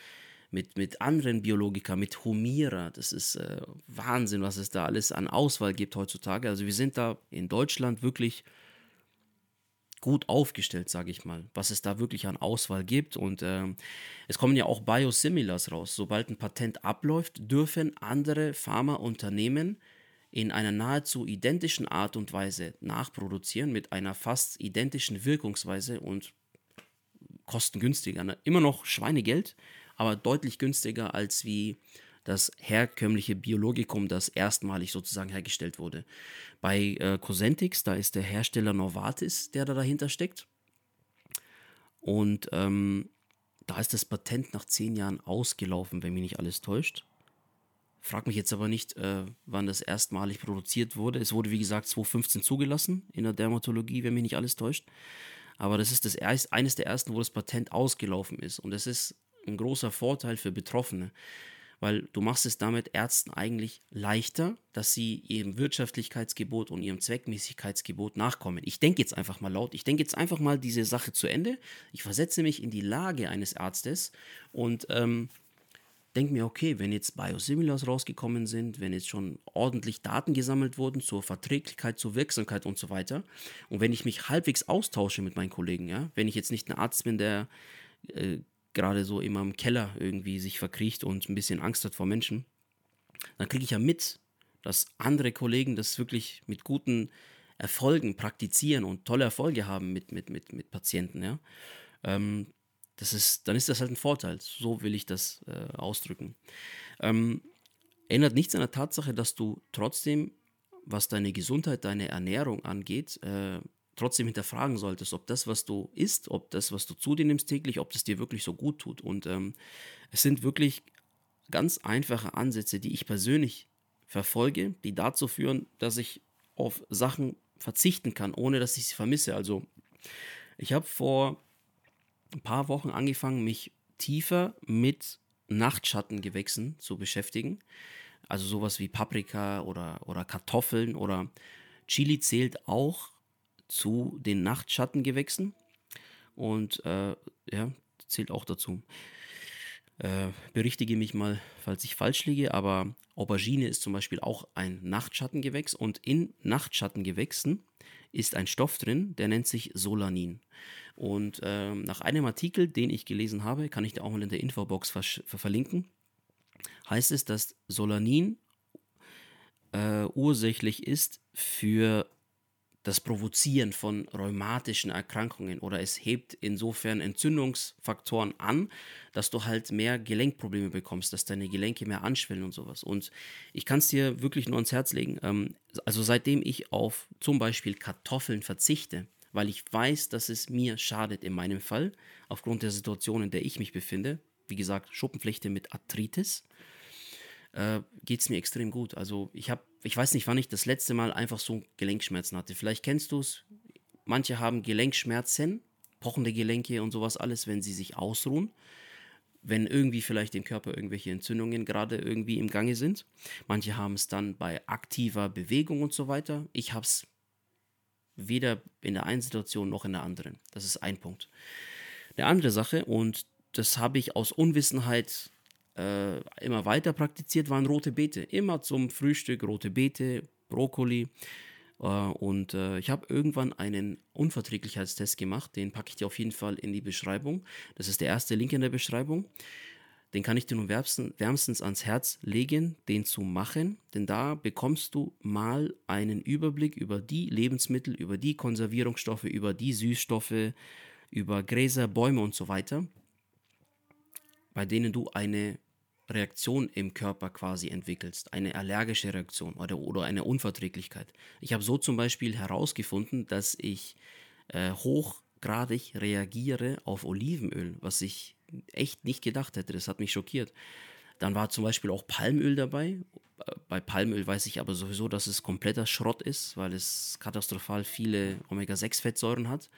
mit, 0.53 0.77
mit 0.77 1.01
anderen 1.01 1.41
Biologika, 1.41 1.95
mit 1.95 2.23
Humira. 2.23 2.91
Das 2.91 3.11
ist 3.11 3.35
äh, 3.35 3.61
Wahnsinn, 3.87 4.41
was 4.41 4.57
es 4.57 4.69
da 4.69 4.85
alles 4.85 5.11
an 5.11 5.27
Auswahl 5.27 5.73
gibt 5.73 5.95
heutzutage. 5.95 6.47
Also 6.47 6.65
wir 6.65 6.73
sind 6.73 6.97
da 6.97 7.17
in 7.31 7.49
Deutschland 7.49 8.03
wirklich 8.03 8.43
gut 9.99 10.27
aufgestellt, 10.27 10.89
sage 10.89 11.11
ich 11.11 11.25
mal, 11.25 11.45
was 11.53 11.71
es 11.71 11.81
da 11.81 11.97
wirklich 11.97 12.27
an 12.27 12.37
Auswahl 12.37 12.83
gibt. 12.83 13.17
Und 13.17 13.41
äh, 13.41 13.65
es 14.27 14.37
kommen 14.37 14.55
ja 14.55 14.65
auch 14.65 14.81
Biosimilars 14.81 15.71
raus. 15.71 15.95
Sobald 15.95 16.29
ein 16.29 16.37
Patent 16.37 16.85
abläuft, 16.85 17.35
dürfen 17.39 17.97
andere 17.97 18.53
Pharmaunternehmen 18.53 19.79
in 20.29 20.51
einer 20.51 20.71
nahezu 20.71 21.25
identischen 21.25 21.87
Art 21.87 22.17
und 22.17 22.33
Weise 22.33 22.73
nachproduzieren, 22.81 23.71
mit 23.71 23.91
einer 23.91 24.13
fast 24.13 24.59
identischen 24.59 25.25
Wirkungsweise 25.25 25.99
und 25.99 26.33
kostengünstiger. 27.45 28.23
Ne? 28.23 28.37
Immer 28.43 28.59
noch 28.59 28.85
Schweinegeld, 28.85 29.55
aber 29.95 30.15
deutlich 30.15 30.57
günstiger 30.57 31.13
als 31.13 31.45
wie 31.45 31.79
das 32.23 32.51
herkömmliche 32.57 33.35
Biologikum, 33.35 34.07
das 34.07 34.29
erstmalig 34.29 34.91
sozusagen 34.91 35.29
hergestellt 35.29 35.77
wurde. 35.77 36.05
Bei 36.61 36.95
äh, 36.99 37.17
Cosentix, 37.19 37.83
da 37.83 37.95
ist 37.95 38.15
der 38.15 38.23
Hersteller 38.23 38.73
Novartis, 38.73 39.51
der 39.51 39.65
da 39.65 39.73
dahinter 39.73 40.09
steckt. 40.09 40.47
Und 41.99 42.49
ähm, 42.51 43.09
da 43.65 43.79
ist 43.79 43.93
das 43.93 44.05
Patent 44.05 44.53
nach 44.53 44.65
zehn 44.65 44.95
Jahren 44.95 45.21
ausgelaufen, 45.21 46.03
wenn 46.03 46.13
mich 46.13 46.23
nicht 46.23 46.39
alles 46.39 46.61
täuscht. 46.61 47.05
Frag 48.01 48.27
mich 48.27 48.35
jetzt 48.35 48.51
aber 48.51 48.67
nicht, 48.67 48.97
äh, 48.97 49.25
wann 49.45 49.65
das 49.65 49.79
erstmalig 49.79 50.39
produziert 50.39 50.97
wurde. 50.97 51.19
Es 51.19 51.31
wurde, 51.31 51.51
wie 51.51 51.59
gesagt, 51.59 51.87
2015 51.87 52.43
zugelassen 52.43 53.07
in 53.13 53.23
der 53.23 53.31
Dermatologie, 53.31 54.03
wenn 54.03 54.13
mich 54.13 54.23
nicht 54.23 54.35
alles 54.35 54.57
täuscht. 54.57 54.85
Aber 55.57 55.77
das 55.77 55.91
ist 55.91 56.03
das 56.03 56.17
eines 56.17 56.75
der 56.75 56.87
ersten, 56.87 57.13
wo 57.13 57.19
das 57.19 57.29
Patent 57.29 57.71
ausgelaufen 57.71 58.39
ist. 58.39 58.59
Und 58.59 58.71
das 58.71 58.87
ist 58.87 59.15
ein 59.47 59.57
großer 59.57 59.91
Vorteil 59.91 60.37
für 60.37 60.51
Betroffene, 60.51 61.11
weil 61.79 62.07
du 62.13 62.21
machst 62.21 62.45
es 62.45 62.57
damit 62.57 62.91
Ärzten 62.93 63.31
eigentlich 63.31 63.81
leichter, 63.91 64.55
dass 64.71 64.93
sie 64.93 65.23
ihrem 65.27 65.57
Wirtschaftlichkeitsgebot 65.57 66.71
und 66.71 66.81
ihrem 66.81 67.01
Zweckmäßigkeitsgebot 67.01 68.15
nachkommen. 68.15 68.63
Ich 68.65 68.79
denke 68.79 69.01
jetzt 69.01 69.17
einfach 69.17 69.41
mal 69.41 69.51
laut, 69.51 69.73
ich 69.73 69.83
denke 69.83 70.01
jetzt 70.01 70.17
einfach 70.17 70.39
mal 70.39 70.57
diese 70.57 70.85
Sache 70.85 71.11
zu 71.11 71.27
Ende. 71.27 71.57
Ich 71.91 72.03
versetze 72.03 72.41
mich 72.41 72.63
in 72.63 72.69
die 72.69 72.81
Lage 72.81 73.29
eines 73.29 73.57
Arztes 73.57 74.11
und 74.51 74.87
ähm, 74.89 75.29
denke 76.15 76.33
mir, 76.33 76.45
okay, 76.45 76.79
wenn 76.79 76.91
jetzt 76.91 77.15
Biosimilars 77.17 77.87
rausgekommen 77.87 78.45
sind, 78.45 78.79
wenn 78.79 78.93
jetzt 78.93 79.09
schon 79.09 79.39
ordentlich 79.53 80.01
Daten 80.01 80.33
gesammelt 80.33 80.77
wurden 80.77 81.01
zur 81.01 81.23
Verträglichkeit, 81.23 81.97
zur 81.99 82.15
Wirksamkeit 82.15 82.65
und 82.65 82.77
so 82.77 82.89
weiter, 82.89 83.23
und 83.69 83.79
wenn 83.79 83.93
ich 83.93 84.05
mich 84.05 84.29
halbwegs 84.29 84.67
austausche 84.67 85.21
mit 85.21 85.35
meinen 85.35 85.49
Kollegen, 85.49 85.89
ja, 85.89 86.11
wenn 86.15 86.27
ich 86.27 86.35
jetzt 86.35 86.51
nicht 86.51 86.69
ein 86.69 86.77
Arzt 86.77 87.03
bin, 87.03 87.17
der 87.17 87.47
äh, 88.07 88.37
gerade 88.73 89.05
so 89.05 89.21
immer 89.21 89.41
im 89.41 89.55
Keller 89.55 89.95
irgendwie 89.99 90.39
sich 90.39 90.59
verkriecht 90.59 91.03
und 91.03 91.29
ein 91.29 91.35
bisschen 91.35 91.59
Angst 91.59 91.85
hat 91.85 91.95
vor 91.95 92.05
Menschen, 92.05 92.45
dann 93.37 93.49
kriege 93.49 93.63
ich 93.63 93.71
ja 93.71 93.79
mit, 93.79 94.19
dass 94.61 94.87
andere 94.97 95.31
Kollegen 95.31 95.75
das 95.75 95.97
wirklich 95.97 96.41
mit 96.47 96.63
guten 96.63 97.09
Erfolgen 97.57 98.15
praktizieren 98.15 98.83
und 98.83 99.05
tolle 99.05 99.25
Erfolge 99.25 99.67
haben 99.67 99.93
mit, 99.93 100.11
mit, 100.11 100.29
mit, 100.29 100.53
mit 100.53 100.71
Patienten, 100.71 101.23
ja. 101.23 101.39
Ähm, 102.03 102.47
das 102.97 103.13
ist, 103.13 103.47
dann 103.47 103.55
ist 103.55 103.69
das 103.69 103.81
halt 103.81 103.91
ein 103.91 103.95
Vorteil. 103.95 104.39
So 104.39 104.81
will 104.81 104.93
ich 104.93 105.05
das 105.05 105.43
äh, 105.47 105.73
ausdrücken. 105.73 106.35
Ähm, 106.99 107.41
ändert 108.07 108.33
nichts 108.33 108.53
an 108.55 108.61
der 108.61 108.71
Tatsache, 108.71 109.13
dass 109.13 109.35
du 109.35 109.61
trotzdem, 109.71 110.31
was 110.85 111.07
deine 111.07 111.31
Gesundheit, 111.31 111.85
deine 111.85 112.09
Ernährung 112.09 112.63
angeht, 112.65 113.19
äh, 113.23 113.59
trotzdem 113.95 114.27
hinterfragen 114.27 114.77
solltest, 114.77 115.13
ob 115.13 115.27
das, 115.27 115.47
was 115.47 115.65
du 115.65 115.89
isst, 115.93 116.29
ob 116.29 116.51
das, 116.51 116.71
was 116.71 116.85
du 116.85 116.93
zu 116.93 117.15
dir 117.15 117.25
nimmst 117.25 117.47
täglich, 117.47 117.79
ob 117.79 117.93
das 117.93 118.03
dir 118.03 118.17
wirklich 118.17 118.43
so 118.43 118.53
gut 118.53 118.79
tut. 118.79 119.01
Und 119.01 119.25
ähm, 119.25 119.53
es 120.11 120.21
sind 120.21 120.43
wirklich 120.43 120.83
ganz 121.51 121.77
einfache 121.79 122.33
Ansätze, 122.33 122.79
die 122.79 122.93
ich 122.93 123.05
persönlich 123.05 123.67
verfolge, 124.07 124.75
die 124.83 124.95
dazu 124.95 125.27
führen, 125.27 125.67
dass 125.79 125.97
ich 125.97 126.21
auf 126.55 126.83
Sachen 126.89 127.35
verzichten 127.57 128.13
kann, 128.13 128.33
ohne 128.33 128.59
dass 128.59 128.77
ich 128.77 128.87
sie 128.87 128.95
vermisse. 128.95 129.35
Also 129.35 129.63
ich 130.57 130.73
habe 130.73 130.85
vor 130.85 131.41
ein 132.33 132.41
paar 132.41 132.67
Wochen 132.67 132.89
angefangen, 132.89 133.43
mich 133.43 133.71
tiefer 133.97 134.55
mit 134.65 135.19
Nachtschattengewächsen 135.47 136.77
zu 136.79 136.97
beschäftigen. 136.97 137.59
Also 138.27 138.45
sowas 138.45 138.79
wie 138.79 138.87
Paprika 138.87 139.61
oder, 139.61 139.99
oder 140.05 140.25
Kartoffeln 140.25 140.95
oder 140.95 141.29
Chili 141.87 142.19
zählt 142.19 142.67
auch 142.67 143.12
zu 143.67 144.19
den 144.21 144.43
Nachtschattengewächsen 144.43 145.53
und 146.35 146.83
äh, 146.85 147.15
ja, 147.51 147.71
zählt 148.07 148.31
auch 148.31 148.45
dazu. 148.45 148.81
Äh, 149.99 150.29
berichtige 150.53 150.97
mich 150.97 151.13
mal, 151.13 151.39
falls 151.63 151.83
ich 151.83 151.95
falsch 151.95 152.25
liege, 152.25 152.53
aber 152.53 152.95
Aubergine 153.15 153.67
ist 153.67 153.81
zum 153.81 153.93
Beispiel 153.93 154.19
auch 154.19 154.47
ein 154.55 154.79
Nachtschattengewächs 154.81 155.75
und 155.75 155.99
in 155.99 156.33
Nachtschattengewächsen 156.41 157.63
ist 158.11 158.35
ein 158.35 158.47
Stoff 158.47 158.77
drin, 158.77 159.15
der 159.15 159.27
nennt 159.27 159.47
sich 159.47 159.71
Solanin. 159.73 160.39
Und 160.95 161.39
äh, 161.43 161.73
nach 161.73 162.01
einem 162.01 162.25
Artikel, 162.25 162.67
den 162.67 162.89
ich 162.89 163.05
gelesen 163.05 163.43
habe, 163.43 163.69
kann 163.69 163.85
ich 163.85 163.93
dir 163.93 164.03
auch 164.03 164.11
mal 164.11 164.21
in 164.21 164.29
der 164.29 164.39
Infobox 164.39 164.91
ver 164.91 165.03
verlinken, 165.03 165.89
heißt 166.89 167.11
es, 167.11 167.25
dass 167.25 167.55
Solanin 167.67 168.37
äh, 169.71 170.05
ursächlich 170.13 170.87
ist 170.87 171.21
für 171.33 172.07
das 172.83 172.99
Provozieren 172.99 173.71
von 173.71 174.07
rheumatischen 174.09 174.91
Erkrankungen 174.91 175.59
oder 175.59 175.79
es 175.79 175.95
hebt 175.95 176.33
insofern 176.41 176.99
Entzündungsfaktoren 176.99 178.33
an, 178.37 178.69
dass 179.13 179.29
du 179.29 179.45
halt 179.45 179.71
mehr 179.71 179.97
Gelenkprobleme 179.97 180.69
bekommst, 180.69 181.13
dass 181.13 181.25
deine 181.25 181.47
Gelenke 181.47 181.85
mehr 181.87 182.03
anschwellen 182.03 182.43
und 182.43 182.53
sowas. 182.53 182.83
Und 182.83 183.09
ich 183.53 183.65
kann 183.65 183.79
es 183.79 183.87
dir 183.87 184.21
wirklich 184.21 184.47
nur 184.47 184.57
ans 184.57 184.73
Herz 184.73 184.91
legen. 184.91 185.17
Ähm, 185.23 185.55
also 185.85 186.03
seitdem 186.03 186.41
ich 186.43 186.71
auf 186.71 187.07
zum 187.21 187.39
Beispiel 187.39 187.73
Kartoffeln 187.73 188.41
verzichte, 188.41 189.07
weil 189.31 189.49
ich 189.49 189.63
weiß, 189.71 190.09
dass 190.09 190.29
es 190.29 190.49
mir 190.49 190.77
schadet 190.77 191.23
in 191.23 191.33
meinem 191.33 191.61
Fall, 191.61 191.93
aufgrund 192.27 192.63
der 192.63 192.71
Situation, 192.71 193.23
in 193.23 193.31
der 193.31 193.45
ich 193.45 193.59
mich 193.59 193.71
befinde, 193.71 194.19
wie 194.47 194.55
gesagt, 194.55 194.89
Schuppenflechte 194.91 195.49
mit 195.49 195.73
Arthritis, 195.73 196.43
äh, 197.53 197.81
geht 198.03 198.21
es 198.21 198.29
mir 198.29 198.37
extrem 198.37 198.71
gut. 198.71 198.95
Also 198.95 199.29
ich 199.33 199.49
habe, 199.49 199.63
ich 199.83 199.95
weiß 199.95 200.13
nicht, 200.13 200.27
wann 200.27 200.37
ich 200.37 200.47
das 200.47 200.65
letzte 200.65 200.93
Mal 200.93 201.13
einfach 201.13 201.39
so 201.39 201.63
Gelenkschmerzen 201.77 202.37
hatte. 202.37 202.55
Vielleicht 202.55 202.83
kennst 202.83 203.11
du 203.11 203.19
es. 203.19 203.43
Manche 204.05 204.39
haben 204.39 204.63
Gelenkschmerzen, 204.63 205.61
pochende 205.99 206.33
Gelenke 206.33 206.83
und 206.83 206.91
sowas 206.91 207.17
alles, 207.17 207.47
wenn 207.47 207.61
sie 207.61 207.73
sich 207.73 207.95
ausruhen. 207.97 208.51
Wenn 209.41 209.67
irgendwie 209.67 210.01
vielleicht 210.01 210.35
im 210.35 210.43
Körper 210.43 210.75
irgendwelche 210.75 211.11
Entzündungen 211.11 211.65
gerade 211.65 211.97
irgendwie 211.97 212.37
im 212.37 212.49
Gange 212.49 212.75
sind. 212.75 213.05
Manche 213.47 213.75
haben 213.75 213.93
es 213.93 214.07
dann 214.07 214.37
bei 214.37 214.65
aktiver 214.67 215.27
Bewegung 215.29 215.81
und 215.81 215.93
so 215.93 216.07
weiter. 216.07 216.47
Ich 216.53 216.73
habe 216.73 216.83
es 216.83 217.07
Weder 218.15 218.61
in 218.81 218.93
der 218.93 219.05
einen 219.05 219.21
Situation 219.21 219.69
noch 219.69 219.85
in 219.85 219.93
der 219.93 220.03
anderen. 220.03 220.39
Das 220.51 220.65
ist 220.65 220.77
ein 220.77 220.97
Punkt. 220.97 221.29
Eine 222.15 222.27
andere 222.27 222.51
Sache, 222.51 222.85
und 222.85 223.25
das 223.53 223.79
habe 223.79 223.97
ich 223.97 224.15
aus 224.15 224.31
Unwissenheit 224.31 225.31
äh, 225.77 226.19
immer 226.41 226.65
weiter 226.65 226.93
praktiziert, 226.93 227.49
waren 227.49 227.65
rote 227.65 227.91
Beete. 227.91 228.21
Immer 228.21 228.61
zum 228.61 228.89
Frühstück 228.89 229.43
rote 229.43 229.69
Beete, 229.69 230.23
Brokkoli. 230.49 231.07
Äh, 231.79 231.85
und 231.85 232.53
äh, 232.53 232.79
ich 232.79 232.89
habe 232.89 233.07
irgendwann 233.09 233.53
einen 233.53 233.97
Unverträglichkeitstest 234.13 235.17
gemacht. 235.17 235.55
Den 235.55 235.71
packe 235.71 235.89
ich 235.89 235.95
dir 235.95 236.07
auf 236.07 236.19
jeden 236.19 236.31
Fall 236.31 236.55
in 236.55 236.73
die 236.73 236.81
Beschreibung. 236.81 237.43
Das 237.75 237.87
ist 237.87 238.01
der 238.01 238.07
erste 238.07 238.35
Link 238.35 238.53
in 238.53 238.61
der 238.61 238.69
Beschreibung. 238.69 239.25
Den 240.13 240.21
kann 240.21 240.37
ich 240.37 240.45
dir 240.45 240.55
nun 240.55 240.69
wärmstens 240.69 241.61
ans 241.63 241.85
Herz 241.85 242.19
legen, 242.21 242.75
den 242.87 243.03
zu 243.03 243.21
machen, 243.21 243.79
denn 243.95 244.05
da 244.05 244.35
bekommst 244.35 244.93
du 244.93 245.11
mal 245.21 245.73
einen 245.87 246.21
Überblick 246.21 246.77
über 246.77 247.01
die 247.01 247.29
Lebensmittel, 247.29 247.95
über 247.95 248.19
die 248.19 248.37
Konservierungsstoffe, 248.37 249.23
über 249.23 249.55
die 249.55 249.73
Süßstoffe, 249.73 250.53
über 251.09 251.41
Gräser, 251.41 251.87
Bäume 251.87 252.21
und 252.21 252.35
so 252.35 252.47
weiter, 252.47 252.85
bei 254.53 254.65
denen 254.65 254.93
du 254.93 255.09
eine 255.15 255.57
Reaktion 256.09 256.69
im 256.69 256.93
Körper 256.93 257.29
quasi 257.29 257.69
entwickelst, 257.69 258.33
eine 258.33 258.55
allergische 258.55 259.13
Reaktion 259.13 259.53
oder, 259.53 259.77
oder 259.77 260.03
eine 260.03 260.23
Unverträglichkeit. 260.23 261.13
Ich 261.41 261.53
habe 261.53 261.63
so 261.63 261.77
zum 261.77 261.95
Beispiel 261.95 262.35
herausgefunden, 262.35 263.25
dass 263.27 263.55
ich 263.59 263.95
äh, 264.49 264.71
hochgradig 264.71 265.93
reagiere 265.95 266.77
auf 266.83 267.05
Olivenöl, 267.05 267.77
was 267.79 268.01
ich 268.01 268.35
echt 268.73 269.05
nicht 269.05 269.23
gedacht 269.23 269.55
hätte. 269.55 269.73
Das 269.73 269.87
hat 269.87 269.99
mich 269.99 270.11
schockiert. 270.11 270.53
Dann 271.19 271.35
war 271.35 271.49
zum 271.49 271.63
Beispiel 271.63 271.91
auch 271.91 272.05
Palmöl 272.05 272.55
dabei. 272.55 272.99
Bei 273.67 273.79
Palmöl 273.79 274.25
weiß 274.27 274.45
ich 274.45 274.59
aber 274.59 274.75
sowieso, 274.75 275.07
dass 275.07 275.27
es 275.27 275.43
kompletter 275.43 275.85
Schrott 275.85 276.21
ist, 276.21 276.57
weil 276.57 276.73
es 276.73 277.17
katastrophal 277.19 277.83
viele 277.83 278.39
Omega-6-Fettsäuren 278.49 279.47
hat. 279.47 279.69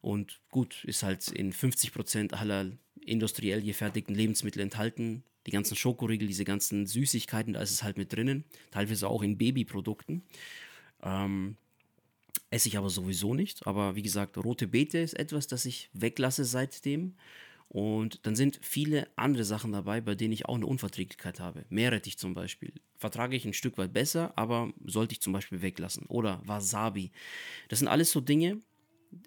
Und 0.00 0.40
gut, 0.50 0.84
ist 0.84 1.02
halt 1.02 1.26
in 1.28 1.52
50% 1.52 2.34
aller 2.34 2.70
industriell 3.04 3.62
gefertigten 3.62 4.14
Lebensmittel 4.14 4.62
enthalten. 4.62 5.22
Die 5.46 5.50
ganzen 5.50 5.76
Schokoriegel, 5.76 6.26
diese 6.26 6.44
ganzen 6.44 6.86
Süßigkeiten, 6.86 7.52
da 7.52 7.60
ist 7.60 7.70
es 7.70 7.82
halt 7.82 7.98
mit 7.98 8.12
drinnen. 8.12 8.44
Teilweise 8.70 9.08
auch 9.08 9.22
in 9.22 9.36
Babyprodukten. 9.36 10.22
Ähm, 11.02 11.56
esse 12.50 12.68
ich 12.68 12.78
aber 12.78 12.90
sowieso 12.90 13.34
nicht. 13.34 13.66
Aber 13.66 13.96
wie 13.96 14.02
gesagt, 14.02 14.38
rote 14.38 14.66
Beete 14.66 14.98
ist 14.98 15.14
etwas, 15.14 15.46
das 15.46 15.66
ich 15.66 15.90
weglasse 15.92 16.44
seitdem. 16.44 17.14
Und 17.68 18.24
dann 18.24 18.36
sind 18.36 18.60
viele 18.62 19.08
andere 19.16 19.44
Sachen 19.44 19.72
dabei, 19.72 20.00
bei 20.00 20.14
denen 20.14 20.32
ich 20.32 20.46
auch 20.46 20.54
eine 20.54 20.66
Unverträglichkeit 20.66 21.40
habe. 21.40 21.64
Meerrettich 21.68 22.18
zum 22.18 22.32
Beispiel. 22.32 22.72
Vertrage 22.96 23.36
ich 23.36 23.44
ein 23.44 23.52
Stück 23.52 23.76
weit 23.78 23.92
besser, 23.92 24.32
aber 24.36 24.72
sollte 24.84 25.12
ich 25.12 25.20
zum 25.20 25.32
Beispiel 25.32 25.60
weglassen. 25.60 26.06
Oder 26.06 26.40
Wasabi. 26.44 27.10
Das 27.68 27.80
sind 27.80 27.88
alles 27.88 28.12
so 28.12 28.20
Dinge, 28.20 28.60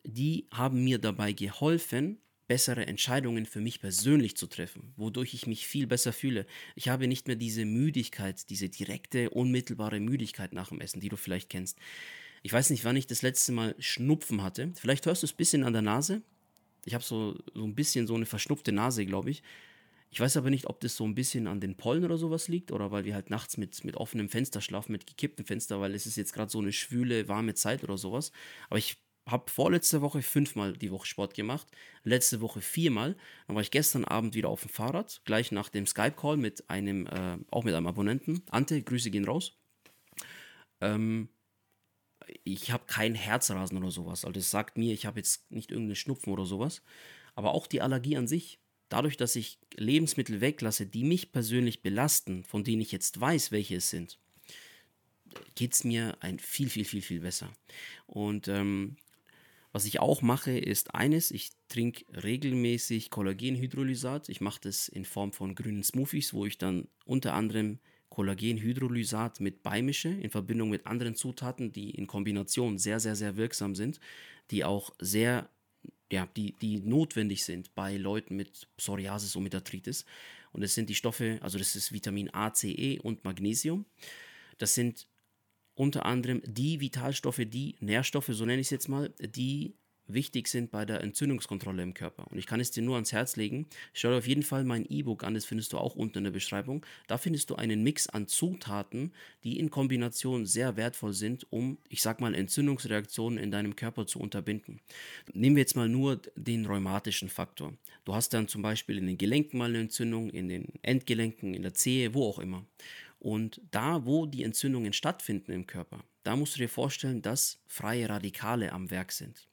die 0.03 0.47
haben 0.51 0.83
mir 0.83 0.99
dabei 0.99 1.33
geholfen, 1.33 2.19
bessere 2.47 2.87
Entscheidungen 2.87 3.45
für 3.45 3.61
mich 3.61 3.79
persönlich 3.79 4.37
zu 4.37 4.47
treffen, 4.47 4.93
wodurch 4.95 5.33
ich 5.33 5.47
mich 5.47 5.67
viel 5.67 5.87
besser 5.87 6.13
fühle. 6.13 6.45
Ich 6.75 6.89
habe 6.89 7.07
nicht 7.07 7.27
mehr 7.27 7.35
diese 7.35 7.65
Müdigkeit, 7.65 8.49
diese 8.49 8.69
direkte, 8.69 9.29
unmittelbare 9.29 9.99
Müdigkeit 9.99 10.53
nach 10.53 10.69
dem 10.69 10.81
Essen, 10.81 10.99
die 10.99 11.09
du 11.09 11.17
vielleicht 11.17 11.49
kennst. 11.49 11.77
Ich 12.43 12.53
weiß 12.53 12.69
nicht, 12.69 12.85
wann 12.85 12.95
ich 12.95 13.07
das 13.07 13.21
letzte 13.21 13.51
Mal 13.51 13.75
Schnupfen 13.79 14.43
hatte. 14.43 14.71
Vielleicht 14.75 15.05
hörst 15.05 15.23
du 15.23 15.25
es 15.25 15.33
ein 15.33 15.37
bisschen 15.37 15.63
an 15.63 15.73
der 15.73 15.81
Nase. 15.81 16.21
Ich 16.85 16.93
habe 16.93 17.03
so, 17.03 17.37
so 17.53 17.65
ein 17.65 17.75
bisschen 17.75 18.07
so 18.07 18.15
eine 18.15 18.25
verschnupfte 18.25 18.71
Nase, 18.71 19.05
glaube 19.05 19.29
ich. 19.29 19.43
Ich 20.09 20.19
weiß 20.19 20.37
aber 20.37 20.49
nicht, 20.49 20.67
ob 20.67 20.79
das 20.79 20.95
so 20.95 21.03
ein 21.05 21.15
bisschen 21.15 21.47
an 21.47 21.59
den 21.59 21.75
Pollen 21.75 22.05
oder 22.05 22.17
sowas 22.17 22.47
liegt 22.47 22.71
oder 22.71 22.91
weil 22.91 23.03
wir 23.03 23.13
halt 23.13 23.29
nachts 23.29 23.57
mit, 23.57 23.83
mit 23.83 23.97
offenem 23.97 24.29
Fenster 24.29 24.61
schlafen, 24.61 24.93
mit 24.93 25.05
gekipptem 25.05 25.45
Fenster, 25.45 25.81
weil 25.81 25.93
es 25.93 26.05
ist 26.05 26.15
jetzt 26.15 26.33
gerade 26.33 26.49
so 26.49 26.59
eine 26.59 26.71
schwüle, 26.71 27.27
warme 27.27 27.55
Zeit 27.55 27.83
oder 27.83 27.97
sowas. 27.97 28.31
Aber 28.69 28.79
ich 28.79 28.97
habe 29.27 29.51
vorletzte 29.51 30.01
Woche 30.01 30.21
fünfmal 30.21 30.73
die 30.73 30.91
Woche 30.91 31.05
Sport 31.05 31.33
gemacht, 31.33 31.67
letzte 32.03 32.41
Woche 32.41 32.61
viermal. 32.61 33.15
Dann 33.47 33.55
war 33.55 33.61
ich 33.61 33.71
gestern 33.71 34.05
Abend 34.05 34.35
wieder 34.35 34.49
auf 34.49 34.61
dem 34.61 34.69
Fahrrad, 34.69 35.21
gleich 35.25 35.51
nach 35.51 35.69
dem 35.69 35.85
Skype-Call 35.85 36.37
mit 36.37 36.69
einem, 36.69 37.07
äh, 37.07 37.37
auch 37.51 37.63
mit 37.63 37.73
einem 37.73 37.87
Abonnenten. 37.87 38.41
Ante, 38.49 38.81
Grüße 38.81 39.11
gehen 39.11 39.25
raus. 39.25 39.57
Ähm, 40.81 41.29
ich 42.43 42.71
habe 42.71 42.85
kein 42.87 43.15
Herzrasen 43.15 43.77
oder 43.77 43.91
sowas. 43.91 44.25
Also 44.25 44.33
das 44.33 44.49
sagt 44.49 44.77
mir, 44.77 44.93
ich 44.93 45.05
habe 45.05 45.19
jetzt 45.19 45.51
nicht 45.51 45.71
irgendeinen 45.71 45.95
Schnupfen 45.95 46.31
oder 46.31 46.45
sowas. 46.45 46.81
Aber 47.35 47.53
auch 47.53 47.67
die 47.67 47.81
Allergie 47.81 48.17
an 48.17 48.27
sich, 48.27 48.59
dadurch, 48.89 49.17
dass 49.17 49.35
ich 49.35 49.59
Lebensmittel 49.75 50.41
weglasse, 50.41 50.85
die 50.85 51.03
mich 51.03 51.31
persönlich 51.31 51.81
belasten, 51.81 52.43
von 52.43 52.63
denen 52.63 52.81
ich 52.81 52.91
jetzt 52.91 53.19
weiß, 53.19 53.51
welche 53.51 53.75
es 53.75 53.89
sind, 53.89 54.17
geht 55.55 55.73
es 55.73 55.83
mir 55.83 56.17
ein 56.21 56.39
viel, 56.39 56.69
viel, 56.69 56.85
viel, 56.85 57.01
viel 57.01 57.19
besser. 57.19 57.51
Und 58.07 58.47
ähm, 58.47 58.95
was 59.71 59.85
ich 59.85 59.99
auch 59.99 60.21
mache, 60.21 60.57
ist 60.57 60.95
eines, 60.95 61.31
ich 61.31 61.51
trinke 61.67 62.05
regelmäßig 62.23 63.09
Kollagenhydrolysat. 63.09 64.29
Ich 64.29 64.41
mache 64.41 64.61
das 64.61 64.87
in 64.87 65.05
Form 65.05 65.33
von 65.33 65.55
grünen 65.55 65.83
Smoothies, 65.83 66.33
wo 66.33 66.45
ich 66.45 66.57
dann 66.57 66.87
unter 67.05 67.33
anderem 67.33 67.79
Kollagenhydrolysat 68.09 69.41
mit 69.41 69.63
beimische 69.63 70.09
in 70.09 70.29
Verbindung 70.29 70.69
mit 70.69 70.87
anderen 70.87 71.15
Zutaten, 71.15 71.71
die 71.71 71.91
in 71.91 72.07
Kombination 72.07 72.77
sehr, 72.77 72.99
sehr, 72.99 73.15
sehr 73.15 73.37
wirksam 73.37 73.75
sind, 73.75 73.99
die 74.49 74.63
auch 74.63 74.91
sehr, 74.99 75.49
ja, 76.11 76.27
die, 76.35 76.55
die 76.61 76.79
notwendig 76.79 77.43
sind 77.43 77.75
bei 77.75 77.97
Leuten 77.97 78.35
mit 78.35 78.67
Psoriasis 78.77 79.35
und 79.35 79.43
mit 79.43 79.53
Arthritis. 79.53 80.05
Und 80.53 80.61
das 80.61 80.73
sind 80.73 80.89
die 80.89 80.95
Stoffe, 80.95 81.37
also 81.41 81.59
das 81.59 81.75
ist 81.75 81.91
Vitamin 81.91 82.33
A, 82.33 82.53
C, 82.53 82.71
E 82.71 82.99
und 82.99 83.25
Magnesium. 83.25 83.85
Das 84.57 84.73
sind 84.73 85.07
unter 85.77 86.05
anderem 86.05 86.41
die 86.45 86.81
Vitalstoffe, 86.81 87.41
die 87.47 87.75
Nährstoffe, 87.79 88.29
so 88.31 88.45
nenne 88.45 88.59
ich 88.59 88.67
es 88.67 88.71
jetzt 88.71 88.89
mal, 88.89 89.13
die 89.19 89.75
wichtig 90.07 90.47
sind 90.47 90.71
bei 90.71 90.85
der 90.85 91.01
Entzündungskontrolle 91.01 91.83
im 91.83 91.93
Körper. 91.93 92.25
Und 92.31 92.37
ich 92.37 92.47
kann 92.47 92.59
es 92.59 92.71
dir 92.71 92.81
nur 92.81 92.95
ans 92.95 93.11
Herz 93.11 93.35
legen. 93.35 93.67
Schau 93.93 94.09
dir 94.09 94.17
auf 94.17 94.27
jeden 94.27 94.43
Fall 94.43 94.63
mein 94.63 94.85
E-Book 94.89 95.23
an, 95.23 95.33
das 95.33 95.45
findest 95.45 95.73
du 95.73 95.77
auch 95.77 95.95
unten 95.95 96.19
in 96.19 96.23
der 96.23 96.31
Beschreibung. 96.31 96.85
Da 97.07 97.17
findest 97.17 97.49
du 97.49 97.55
einen 97.55 97.83
Mix 97.83 98.07
an 98.07 98.27
Zutaten, 98.27 99.13
die 99.43 99.59
in 99.59 99.69
Kombination 99.69 100.45
sehr 100.45 100.77
wertvoll 100.77 101.13
sind, 101.13 101.45
um, 101.51 101.77
ich 101.89 102.01
sag 102.01 102.21
mal, 102.21 102.33
Entzündungsreaktionen 102.33 103.37
in 103.37 103.51
deinem 103.51 103.75
Körper 103.75 104.07
zu 104.07 104.19
unterbinden. 104.19 104.79
Nehmen 105.33 105.55
wir 105.55 105.61
jetzt 105.61 105.75
mal 105.75 105.89
nur 105.89 106.21
den 106.35 106.65
rheumatischen 106.65 107.29
Faktor. 107.29 107.73
Du 108.05 108.15
hast 108.15 108.33
dann 108.33 108.47
zum 108.47 108.61
Beispiel 108.61 108.97
in 108.97 109.07
den 109.07 109.17
Gelenken 109.17 109.57
mal 109.57 109.69
eine 109.69 109.79
Entzündung, 109.79 110.29
in 110.29 110.47
den 110.47 110.67
Endgelenken, 110.81 111.53
in 111.53 111.61
der 111.61 111.73
Zehe, 111.73 112.13
wo 112.13 112.27
auch 112.27 112.39
immer. 112.39 112.65
Und 113.19 113.61
da, 113.71 114.05
wo 114.05 114.25
die 114.25 114.43
Entzündungen 114.43 114.93
stattfinden 114.93 115.51
im 115.51 115.67
Körper, 115.67 116.03
da 116.23 116.35
musst 116.35 116.55
du 116.55 116.59
dir 116.59 116.69
vorstellen, 116.69 117.21
dass 117.21 117.59
freie 117.65 118.09
Radikale 118.09 118.71
am 118.71 118.91
Werk 118.91 119.11
sind. 119.11 119.47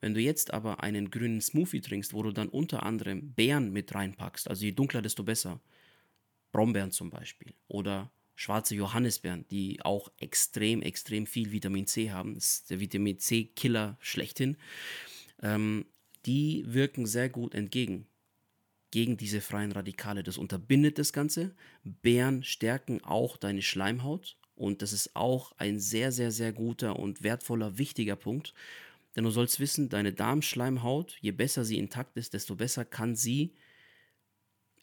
Wenn 0.00 0.14
du 0.14 0.20
jetzt 0.20 0.52
aber 0.54 0.82
einen 0.82 1.10
grünen 1.10 1.40
Smoothie 1.40 1.82
trinkst, 1.82 2.14
wo 2.14 2.22
du 2.22 2.32
dann 2.32 2.48
unter 2.48 2.84
anderem 2.84 3.32
Beeren 3.34 3.72
mit 3.72 3.94
reinpackst, 3.94 4.48
also 4.48 4.64
je 4.64 4.72
dunkler, 4.72 5.02
desto 5.02 5.22
besser, 5.22 5.60
Brombeeren 6.52 6.90
zum 6.90 7.10
Beispiel 7.10 7.52
oder 7.68 8.10
schwarze 8.34 8.74
Johannisbeeren, 8.74 9.46
die 9.50 9.82
auch 9.82 10.10
extrem, 10.18 10.80
extrem 10.82 11.26
viel 11.26 11.52
Vitamin 11.52 11.86
C 11.86 12.10
haben, 12.10 12.34
das 12.34 12.44
ist 12.44 12.70
der 12.70 12.80
Vitamin 12.80 13.18
C-Killer 13.18 13.98
schlechthin, 14.00 14.56
ähm, 15.42 15.84
die 16.26 16.64
wirken 16.66 17.06
sehr 17.06 17.28
gut 17.28 17.54
entgegen 17.54 18.06
gegen 18.90 19.16
diese 19.16 19.40
freien 19.40 19.72
Radikale. 19.72 20.22
Das 20.22 20.38
unterbindet 20.38 20.98
das 20.98 21.12
Ganze. 21.12 21.54
Beeren 21.84 22.42
stärken 22.42 23.02
auch 23.02 23.36
deine 23.36 23.62
Schleimhaut 23.62 24.36
und 24.54 24.82
das 24.82 24.92
ist 24.92 25.16
auch 25.16 25.52
ein 25.58 25.78
sehr, 25.78 26.12
sehr, 26.12 26.30
sehr 26.30 26.52
guter 26.52 26.98
und 26.98 27.22
wertvoller, 27.22 27.78
wichtiger 27.78 28.16
Punkt. 28.16 28.52
Denn 29.16 29.24
du 29.24 29.30
sollst 29.30 29.58
wissen, 29.58 29.88
deine 29.88 30.12
Darmschleimhaut, 30.12 31.16
je 31.20 31.32
besser 31.32 31.64
sie 31.64 31.78
intakt 31.78 32.16
ist, 32.16 32.34
desto 32.34 32.56
besser 32.56 32.84
kann 32.84 33.16
sie, 33.16 33.54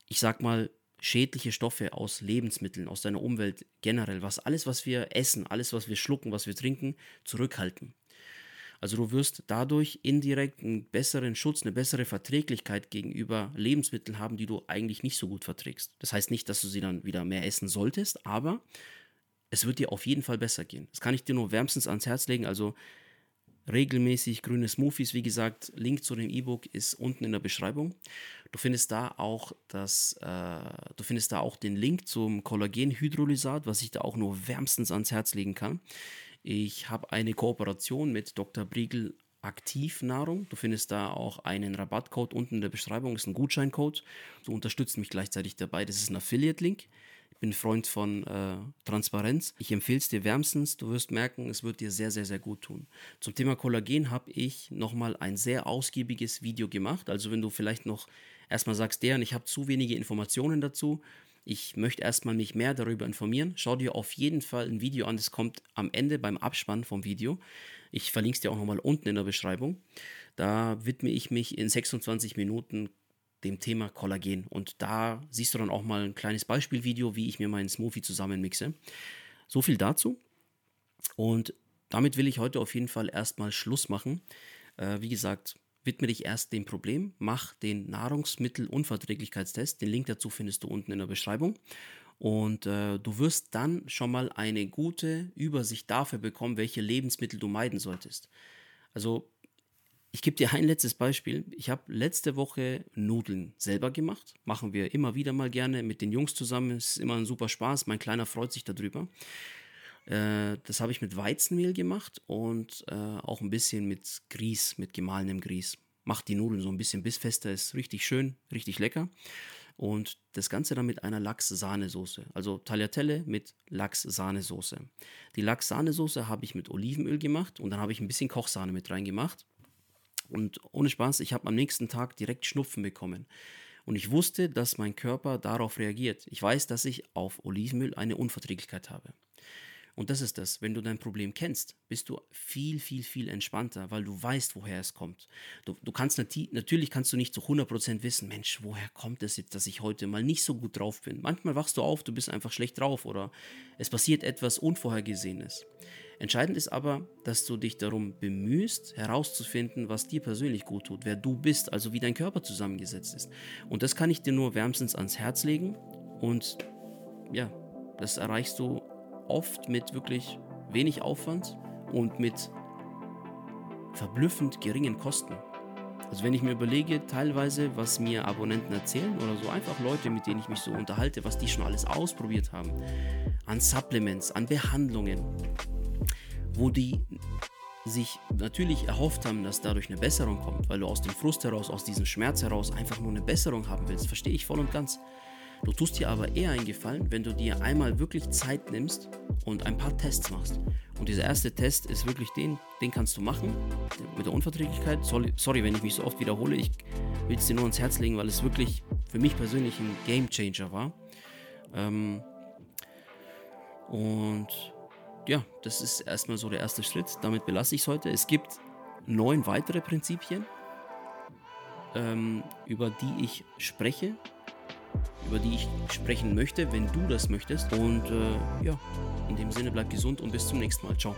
ich 0.08 0.20
sag 0.20 0.41
mal, 0.41 0.70
schädliche 1.00 1.52
Stoffe 1.52 1.93
aus 1.93 2.22
Lebensmitteln, 2.22 2.88
aus 2.88 3.02
deiner 3.02 3.22
Umwelt 3.22 3.65
generell, 3.82 4.22
was 4.22 4.39
alles, 4.39 4.65
was 4.65 4.86
wir 4.86 5.15
essen, 5.15 5.48
alles, 5.48 5.74
was 5.74 5.88
wir 5.88 5.96
schlucken, 5.96 6.32
was 6.32 6.48
wir 6.48 6.56
trinken, 6.56 6.96
zurückhalten. 7.24 7.93
Also 8.80 8.98
du 8.98 9.12
wirst 9.12 9.44
dadurch 9.48 10.00
indirekt 10.04 10.62
einen 10.62 10.86
besseren 10.86 11.36
Schutz, 11.36 11.63
eine 11.63 11.72
bessere 11.72 12.06
Verträglichkeit 12.06 12.92
gegenüber 12.92 13.52
Lebensmitteln 13.56 14.20
haben, 14.20 14.38
die 14.38 14.46
du 14.46 14.63
eigentlich 14.68 15.04
nicht 15.04 15.18
so 15.18 15.28
gut 15.28 15.46
verträgst. 15.46 15.94
Das 16.00 16.13
heißt 16.13 16.30
nicht, 16.32 16.48
dass 16.50 16.62
du 16.62 16.68
sie 16.68 16.82
dann 16.82 17.04
wieder 17.04 17.26
mehr 17.26 17.46
essen 17.46 17.68
solltest, 17.68 18.26
aber 18.26 18.62
es 19.50 19.66
wird 19.66 19.80
dir 19.80 19.92
auf 19.92 20.06
jeden 20.06 20.22
Fall 20.22 20.38
besser 20.38 20.66
gehen. 20.66 20.88
Das 20.92 21.02
kann 21.02 21.16
ich 21.16 21.24
dir 21.24 21.34
nur 21.34 21.52
wärmstens 21.52 21.88
ans 21.88 22.06
Herz 22.06 22.28
legen. 22.28 22.46
Also 22.46 22.76
regelmäßig 23.72 24.42
grüne 24.42 24.68
Smoothies, 24.68 25.13
wie 25.13 25.22
gesagt, 25.22 25.72
Link 25.76 26.04
zu 26.04 26.16
dem 26.16 26.30
E-Book 26.30 26.68
ist 26.68 26.94
unten 26.94 27.26
in 27.26 27.32
der 27.32 27.40
Beschreibung. 27.40 27.96
Du 28.52 28.60
findest 28.60 28.92
da 28.92 29.13
auch 29.18 29.52
das, 29.68 30.13
äh, 30.22 30.60
du 30.96 31.04
findest 31.04 31.32
da 31.32 31.40
auch 31.40 31.58
den 31.58 31.76
Link 31.76 32.08
zum 32.08 32.44
Kollagenhydrolysat, 32.44 33.66
was 33.66 33.82
ich 33.82 33.92
da 33.92 34.02
auch 34.02 34.16
nur 34.16 34.48
wärmstens 34.48 34.92
ans 34.92 35.12
Herz 35.12 35.34
legen 35.34 35.54
kann. 35.54 35.82
Ich 36.50 36.90
habe 36.90 37.12
eine 37.12 37.34
Kooperation 37.34 38.14
mit 38.14 38.38
Dr. 38.38 38.64
Briegel 38.64 39.18
Aktivnahrung. 39.42 40.48
Du 40.48 40.56
findest 40.56 40.92
da 40.92 41.10
auch 41.10 41.40
einen 41.40 41.76
Rabattcode 41.76 42.34
unten 42.34 42.56
in 42.56 42.62
der 42.62 42.70
Beschreibung, 42.70 43.16
das 43.16 43.24
ist 43.24 43.28
ein 43.28 43.34
Gutscheincode. 43.34 44.02
Du 44.46 44.54
unterstützt 44.54 44.98
mich 44.98 45.10
gleichzeitig 45.10 45.58
dabei. 45.58 45.84
Das 45.84 45.98
ist 45.98 46.10
ein 46.10 46.16
Affiliate-Link. 46.16 46.84
Ich 47.32 47.38
bin 47.42 47.52
Freund 47.52 47.86
von 47.86 48.26
äh, 48.28 48.56
Transparenz. 48.86 49.56
Ich 49.60 49.74
empfehle 49.74 49.98
es 49.98 50.08
dir 50.08 50.24
wärmstens. 50.24 50.78
Du 50.78 50.90
wirst 50.90 51.12
merken, 51.12 51.50
es 51.50 51.66
wird 51.66 51.82
dir 51.82 51.92
sehr, 51.92 52.12
sehr, 52.12 52.24
sehr 52.24 52.40
gut 52.40 52.62
tun. 52.62 52.88
Zum 53.20 53.36
Thema 53.36 53.58
Kollagen 53.58 54.10
habe 54.10 54.32
ich 54.32 54.72
nochmal 54.72 55.18
ein 55.18 55.36
sehr 55.36 55.68
ausgiebiges 55.68 56.44
Video 56.44 56.70
gemacht. 56.70 57.10
Also 57.10 57.30
wenn 57.30 57.42
du 57.42 57.50
vielleicht 57.50 57.86
noch 57.86 58.08
erstmal 58.48 58.76
sagst, 58.78 59.04
der, 59.04 59.20
ich 59.20 59.34
habe 59.34 59.44
zu 59.44 59.68
wenige 59.68 59.96
Informationen 59.96 60.62
dazu, 60.62 61.02
ich 61.48 61.78
möchte 61.78 62.02
erstmal 62.04 62.36
mich 62.36 62.56
mehr 62.56 62.74
darüber 62.74 63.06
informieren. 63.06 63.54
Schau 63.56 63.78
dir 63.78 63.96
auf 63.96 64.12
jeden 64.14 64.42
Fall 64.42 64.68
ein 64.68 64.82
Video 64.82 65.06
an. 65.06 65.16
Das 65.16 65.32
kommt 65.32 65.64
am 65.76 65.90
Ende 65.94 66.20
beim 66.20 66.36
Abspann 66.36 66.84
vom 66.84 67.06
Video. 67.06 67.40
Ich 67.90 68.12
verlinke 68.12 68.36
es 68.36 68.42
dir 68.42 68.52
auch 68.52 68.58
nochmal 68.58 68.80
unten 68.80 69.08
in 69.08 69.16
der 69.16 69.24
Beschreibung. 69.24 69.82
Da 70.36 70.78
widme 70.86 71.10
ich 71.10 71.32
mich 71.32 71.58
in 71.58 71.70
26 71.70 72.36
Minuten 72.36 72.90
dem 73.46 73.62
Thema 73.62 73.88
Kollagen. 73.88 74.46
Und 74.50 74.82
da 74.82 75.22
siehst 75.30 75.54
du 75.54 75.58
dann 75.58 75.70
auch 75.70 75.84
mal 75.84 76.04
ein 76.04 76.16
kleines 76.16 76.44
Beispielvideo, 76.44 77.16
wie 77.16 77.30
ich 77.30 77.40
mir 77.40 77.48
meinen 77.48 77.70
Smoothie 77.70 78.02
zusammenmixe. 78.02 78.74
So 79.48 79.62
viel 79.62 79.78
dazu. 79.78 80.20
Und 81.16 81.54
damit 81.88 82.18
will 82.18 82.28
ich 82.28 82.40
heute 82.40 82.60
auf 82.60 82.74
jeden 82.74 82.90
Fall 82.90 83.10
erstmal 83.10 83.54
Schluss 83.54 83.88
machen. 83.88 84.22
Äh, 84.76 85.00
wie 85.00 85.10
gesagt, 85.10 85.56
widme 85.88 86.06
dich 86.06 86.26
erst 86.26 86.54
dem 86.54 86.65
Problem, 86.65 87.13
mach 87.17 87.56
den 87.56 87.89
Nahrungsmittelunverträglichkeitstest. 87.89 89.82
Den 89.82 89.89
Link 89.89 90.06
dazu 90.06 90.30
findest 90.30 90.63
du 90.63 90.67
unten 90.67 90.91
in 90.91 91.00
der 91.00 91.08
Beschreibung. 91.08 91.58
Und 92.19 92.65
äh, 92.65 93.00
du 93.00 93.17
wirst 93.17 93.56
dann 93.56 93.84
schon 93.88 94.12
mal 94.12 94.32
eine 94.34 94.67
gute 94.67 95.32
Übersicht 95.36 95.89
dafür 95.89 96.19
bekommen, 96.19 96.58
welche 96.58 96.82
Lebensmittel 96.82 97.39
du 97.39 97.47
meiden 97.47 97.80
solltest. 97.80 98.30
Also, 98.93 99.32
ich 100.12 100.21
gebe 100.21 100.36
dir 100.36 100.54
ein 100.54 100.63
letztes 100.63 100.93
Beispiel. 100.93 101.45
Ich 101.52 101.69
habe 101.69 101.84
letzte 101.88 102.36
Woche 102.36 102.86
Nudeln 102.95 103.54
selber 103.58 103.91
gemacht. 103.91 104.34
Machen 104.45 104.73
wir 104.73 104.93
immer 104.93 105.15
wieder 105.15 105.34
mal 105.34 105.50
gerne 105.50 105.84
mit 105.84 106.02
den 106.02 106.12
Jungs 106.12 106.34
zusammen. 106.34 106.71
Es 106.71 106.91
ist 106.91 106.97
immer 106.97 107.15
ein 107.15 107.26
super 107.26 107.50
Spaß. 107.50 107.88
Mein 107.88 108.00
Kleiner 108.00 108.26
freut 108.26 108.52
sich 108.52 108.63
darüber. 108.63 109.08
Äh, 110.08 110.58
das 110.63 110.80
habe 110.80 110.91
ich 110.91 111.02
mit 111.02 111.15
Weizenmehl 111.15 111.74
gemacht 111.74 112.22
und 112.28 112.86
äh, 112.88 112.96
auch 112.96 113.41
ein 113.41 113.50
bisschen 113.50 113.86
mit 113.86 114.22
Grieß, 114.30 114.78
mit 114.78 114.93
gemahlenem 114.93 115.41
Grieß. 115.41 115.78
Macht 116.06 116.30
die 116.30 116.36
Nudeln 116.36 116.62
so 116.62 116.70
ein 116.70 116.78
bisschen 116.78 117.04
bissfester, 117.04 117.52
ist 117.52 117.76
richtig 117.76 118.06
schön, 118.06 118.38
richtig 118.52 118.80
lecker. 118.80 119.10
Und 119.76 120.17
das 120.32 120.50
Ganze 120.50 120.74
dann 120.74 120.86
mit 120.86 121.04
einer 121.04 121.20
Lachs-Sahnesoße. 121.20 122.26
Also 122.34 122.58
Tagliatelle 122.58 123.24
mit 123.28 123.54
Lachs-Sahnesoße. 123.70 124.80
Die 125.36 125.41
Lachs-Sahnesoße 125.41 126.28
habe 126.28 126.46
ich 126.46 126.56
mit 126.56 126.72
Olivenöl 126.72 127.20
gemacht 127.20 127.60
und 127.60 127.70
dann 127.70 127.80
habe 127.80 127.91
ich 127.91 128.00
ein 128.00 128.08
bisschen 128.08 128.30
Kochsahne 128.30 128.72
mit 128.72 128.89
reingemacht. 128.89 129.46
Und 130.30 130.60
ohne 130.72 130.89
Spaß, 130.89 131.20
ich 131.20 131.34
habe 131.34 131.48
am 131.48 131.56
nächsten 131.56 131.89
Tag 131.89 132.15
direkt 132.15 132.46
Schnupfen 132.46 132.82
bekommen. 132.82 133.28
Und 133.86 133.96
ich 133.96 134.10
wusste, 134.10 134.50
dass 134.50 134.78
mein 134.78 134.96
Körper 134.96 135.38
darauf 135.38 135.78
reagiert. 135.78 136.26
Ich 136.30 136.41
weiß, 136.41 136.67
dass 136.67 136.86
ich 136.86 137.04
auf 137.13 137.43
Olivenöl 137.46 137.93
eine 137.93 138.17
Unverträglichkeit 138.17 138.89
habe. 138.89 139.13
Und 139.98 140.12
das 140.12 140.22
ist 140.22 140.38
das, 140.38 140.62
wenn 140.62 140.76
du 140.76 140.82
dein 140.82 141.00
Problem 141.00 141.34
kennst, 141.34 141.76
bist 141.90 142.10
du 142.10 142.22
viel, 142.30 142.80
viel, 142.80 143.02
viel 143.02 143.30
entspannter, 143.30 143.90
weil 143.90 144.04
du 144.04 144.22
weißt, 144.22 144.56
woher 144.56 144.80
es 144.80 144.94
kommt. 144.94 145.28
Du, 145.66 145.76
du 145.82 145.92
kannst 145.92 146.20
natürlich 146.20 146.92
kannst 146.92 147.12
du 147.12 147.18
nicht 147.18 147.34
zu 147.34 147.42
100% 147.42 148.04
wissen, 148.04 148.28
Mensch, 148.28 148.60
woher 148.62 148.90
kommt 148.90 149.24
es 149.24 149.38
jetzt, 149.38 149.56
dass 149.56 149.66
ich 149.66 149.82
heute 149.82 150.06
mal 150.06 150.22
nicht 150.22 150.44
so 150.44 150.54
gut 150.54 150.78
drauf 150.78 151.02
bin. 151.02 151.20
Manchmal 151.24 151.56
wachst 151.56 151.78
du 151.78 151.82
auf, 151.82 152.04
du 152.04 152.14
bist 152.14 152.30
einfach 152.30 152.52
schlecht 152.52 152.80
drauf 152.80 153.06
oder 153.06 153.32
es 153.80 153.90
passiert 153.90 154.24
etwas 154.24 154.60
Unvorhergesehenes. 154.60 155.66
Entscheidend 156.20 156.58
ist 156.58 156.68
aber, 156.68 157.08
dass 157.24 157.46
du 157.46 157.58
dich 157.58 157.80
darum 157.80 158.20
bemühst, 158.20 158.96
herauszufinden, 158.98 159.90
was 159.90 160.08
dir 160.08 160.22
persönlich 160.22 160.66
gut 160.66 160.86
tut, 160.86 161.06
wer 161.06 161.16
du 161.16 161.36
bist, 161.36 161.74
also 161.74 161.92
wie 161.92 162.00
dein 162.00 162.14
Körper 162.14 162.44
zusammengesetzt 162.44 163.16
ist. 163.16 163.32
Und 163.68 163.82
das 163.82 163.96
kann 163.96 164.12
ich 164.12 164.22
dir 164.22 164.34
nur 164.34 164.54
wärmstens 164.54 164.94
ans 164.94 165.18
Herz 165.18 165.44
legen 165.44 165.76
und 166.22 166.60
ja, 167.34 167.52
das 167.98 168.18
erreichst 168.18 168.60
du 168.60 168.80
oft 169.30 169.70
mit 169.70 169.94
wirklich 169.94 170.40
wenig 170.72 171.02
Aufwand 171.02 171.58
und 171.92 172.20
mit 172.20 172.52
verblüffend 173.94 174.62
geringen 174.62 174.98
Kosten. 174.98 175.36
Also 176.10 176.24
wenn 176.24 176.34
ich 176.34 176.42
mir 176.42 176.52
überlege, 176.52 177.06
teilweise, 177.06 177.76
was 177.76 178.00
mir 178.00 178.26
Abonnenten 178.26 178.72
erzählen 178.74 179.16
oder 179.18 179.36
so 179.36 179.50
einfach 179.50 179.78
Leute, 179.80 180.10
mit 180.10 180.26
denen 180.26 180.40
ich 180.40 180.48
mich 180.48 180.60
so 180.60 180.72
unterhalte, 180.72 181.26
was 181.26 181.38
die 181.38 181.48
schon 181.48 181.63
alles 181.63 181.86
ausprobiert 181.86 182.54
haben, 182.54 182.72
an 183.46 183.60
Supplements, 183.60 184.32
an 184.32 184.46
Behandlungen, 184.46 185.22
wo 186.54 186.70
die 186.70 187.02
sich 187.84 188.20
natürlich 188.38 188.88
erhofft 188.88 189.26
haben, 189.26 189.44
dass 189.44 189.62
dadurch 189.62 189.90
eine 189.90 189.98
Besserung 189.98 190.40
kommt, 190.40 190.70
weil 190.70 190.80
du 190.80 190.88
aus 190.88 191.02
dem 191.02 191.12
Frust 191.12 191.44
heraus, 191.44 191.70
aus 191.70 191.84
diesem 191.84 192.06
Schmerz 192.06 192.42
heraus 192.44 192.72
einfach 192.72 193.00
nur 193.00 193.12
eine 193.12 193.22
Besserung 193.22 193.68
haben 193.68 193.88
willst, 193.88 194.08
verstehe 194.08 194.34
ich 194.34 194.46
voll 194.46 194.60
und 194.60 194.72
ganz. 194.72 195.00
Du 195.63 195.74
tust 195.74 196.00
dir 196.00 196.10
aber 196.10 196.36
eher 196.36 196.52
einen 196.52 196.65
Gefallen, 196.65 197.12
wenn 197.12 197.24
du 197.24 197.34
dir 197.34 197.62
einmal 197.62 198.00
wirklich 198.00 198.30
Zeit 198.30 198.72
nimmst 198.72 199.10
und 199.46 199.65
ein 199.65 199.78
paar 199.78 199.98
Tests 199.98 200.30
machst. 200.30 200.60
Und 201.00 201.10
dieser 201.10 201.24
erste 201.24 201.52
Test 201.52 201.88
ist 201.88 202.06
wirklich 202.08 202.30
den, 202.32 202.58
den 202.82 202.91
kannst 202.91 203.17
du 203.17 203.22
machen 203.22 203.54
mit 204.15 204.26
der 204.26 204.34
Unverträglichkeit. 204.34 205.04
Sorry, 205.04 205.34
sorry 205.36 205.63
wenn 205.63 205.76
ich 205.76 205.84
mich 205.84 205.96
so 205.96 206.04
oft 206.04 206.20
wiederhole. 206.20 206.56
Ich 206.56 206.72
will 207.28 207.38
es 207.38 207.48
dir 207.48 207.56
nur 207.56 207.63
ans 207.63 207.80
Herz 207.80 208.00
legen, 208.00 208.17
weil 208.17 208.28
es 208.28 208.43
wirklich 208.43 208.84
für 209.10 209.20
mich 209.20 209.36
persönlich 209.38 209.80
ein 209.80 209.96
Game 210.06 210.30
Changer 210.30 210.72
war. 210.72 210.91
Ähm 211.74 212.22
und 213.89 214.48
ja, 215.28 215.43
das 215.63 215.82
ist 215.82 216.02
erstmal 216.02 216.38
so 216.38 216.50
der 216.50 216.60
erste 216.60 216.84
Schritt. 216.84 217.17
Damit 217.22 217.46
belasse 217.46 217.76
ich 217.76 217.82
es 217.82 217.88
heute. 217.88 218.10
Es 218.10 218.28
gibt 218.28 218.60
neun 219.06 219.46
weitere 219.46 219.82
Prinzipien, 219.82 220.46
ähm, 221.96 222.43
über 222.65 222.89
die 222.89 223.24
ich 223.24 223.43
spreche 223.58 224.15
über 225.28 225.39
die 225.39 225.56
ich 225.56 225.67
sprechen 225.91 226.36
möchte, 226.36 226.71
wenn 226.71 226.88
du 226.91 227.02
das 227.08 227.30
möchtest. 227.30 227.71
Und 227.73 228.04
äh, 228.06 228.65
ja, 228.65 228.80
in 229.30 229.36
dem 229.36 229.52
Sinne 229.52 229.71
bleib 229.71 229.89
gesund 229.89 230.21
und 230.21 230.32
bis 230.32 230.47
zum 230.47 230.60
nächsten 230.60 230.88
Mal. 230.88 230.97
Ciao. 230.97 231.15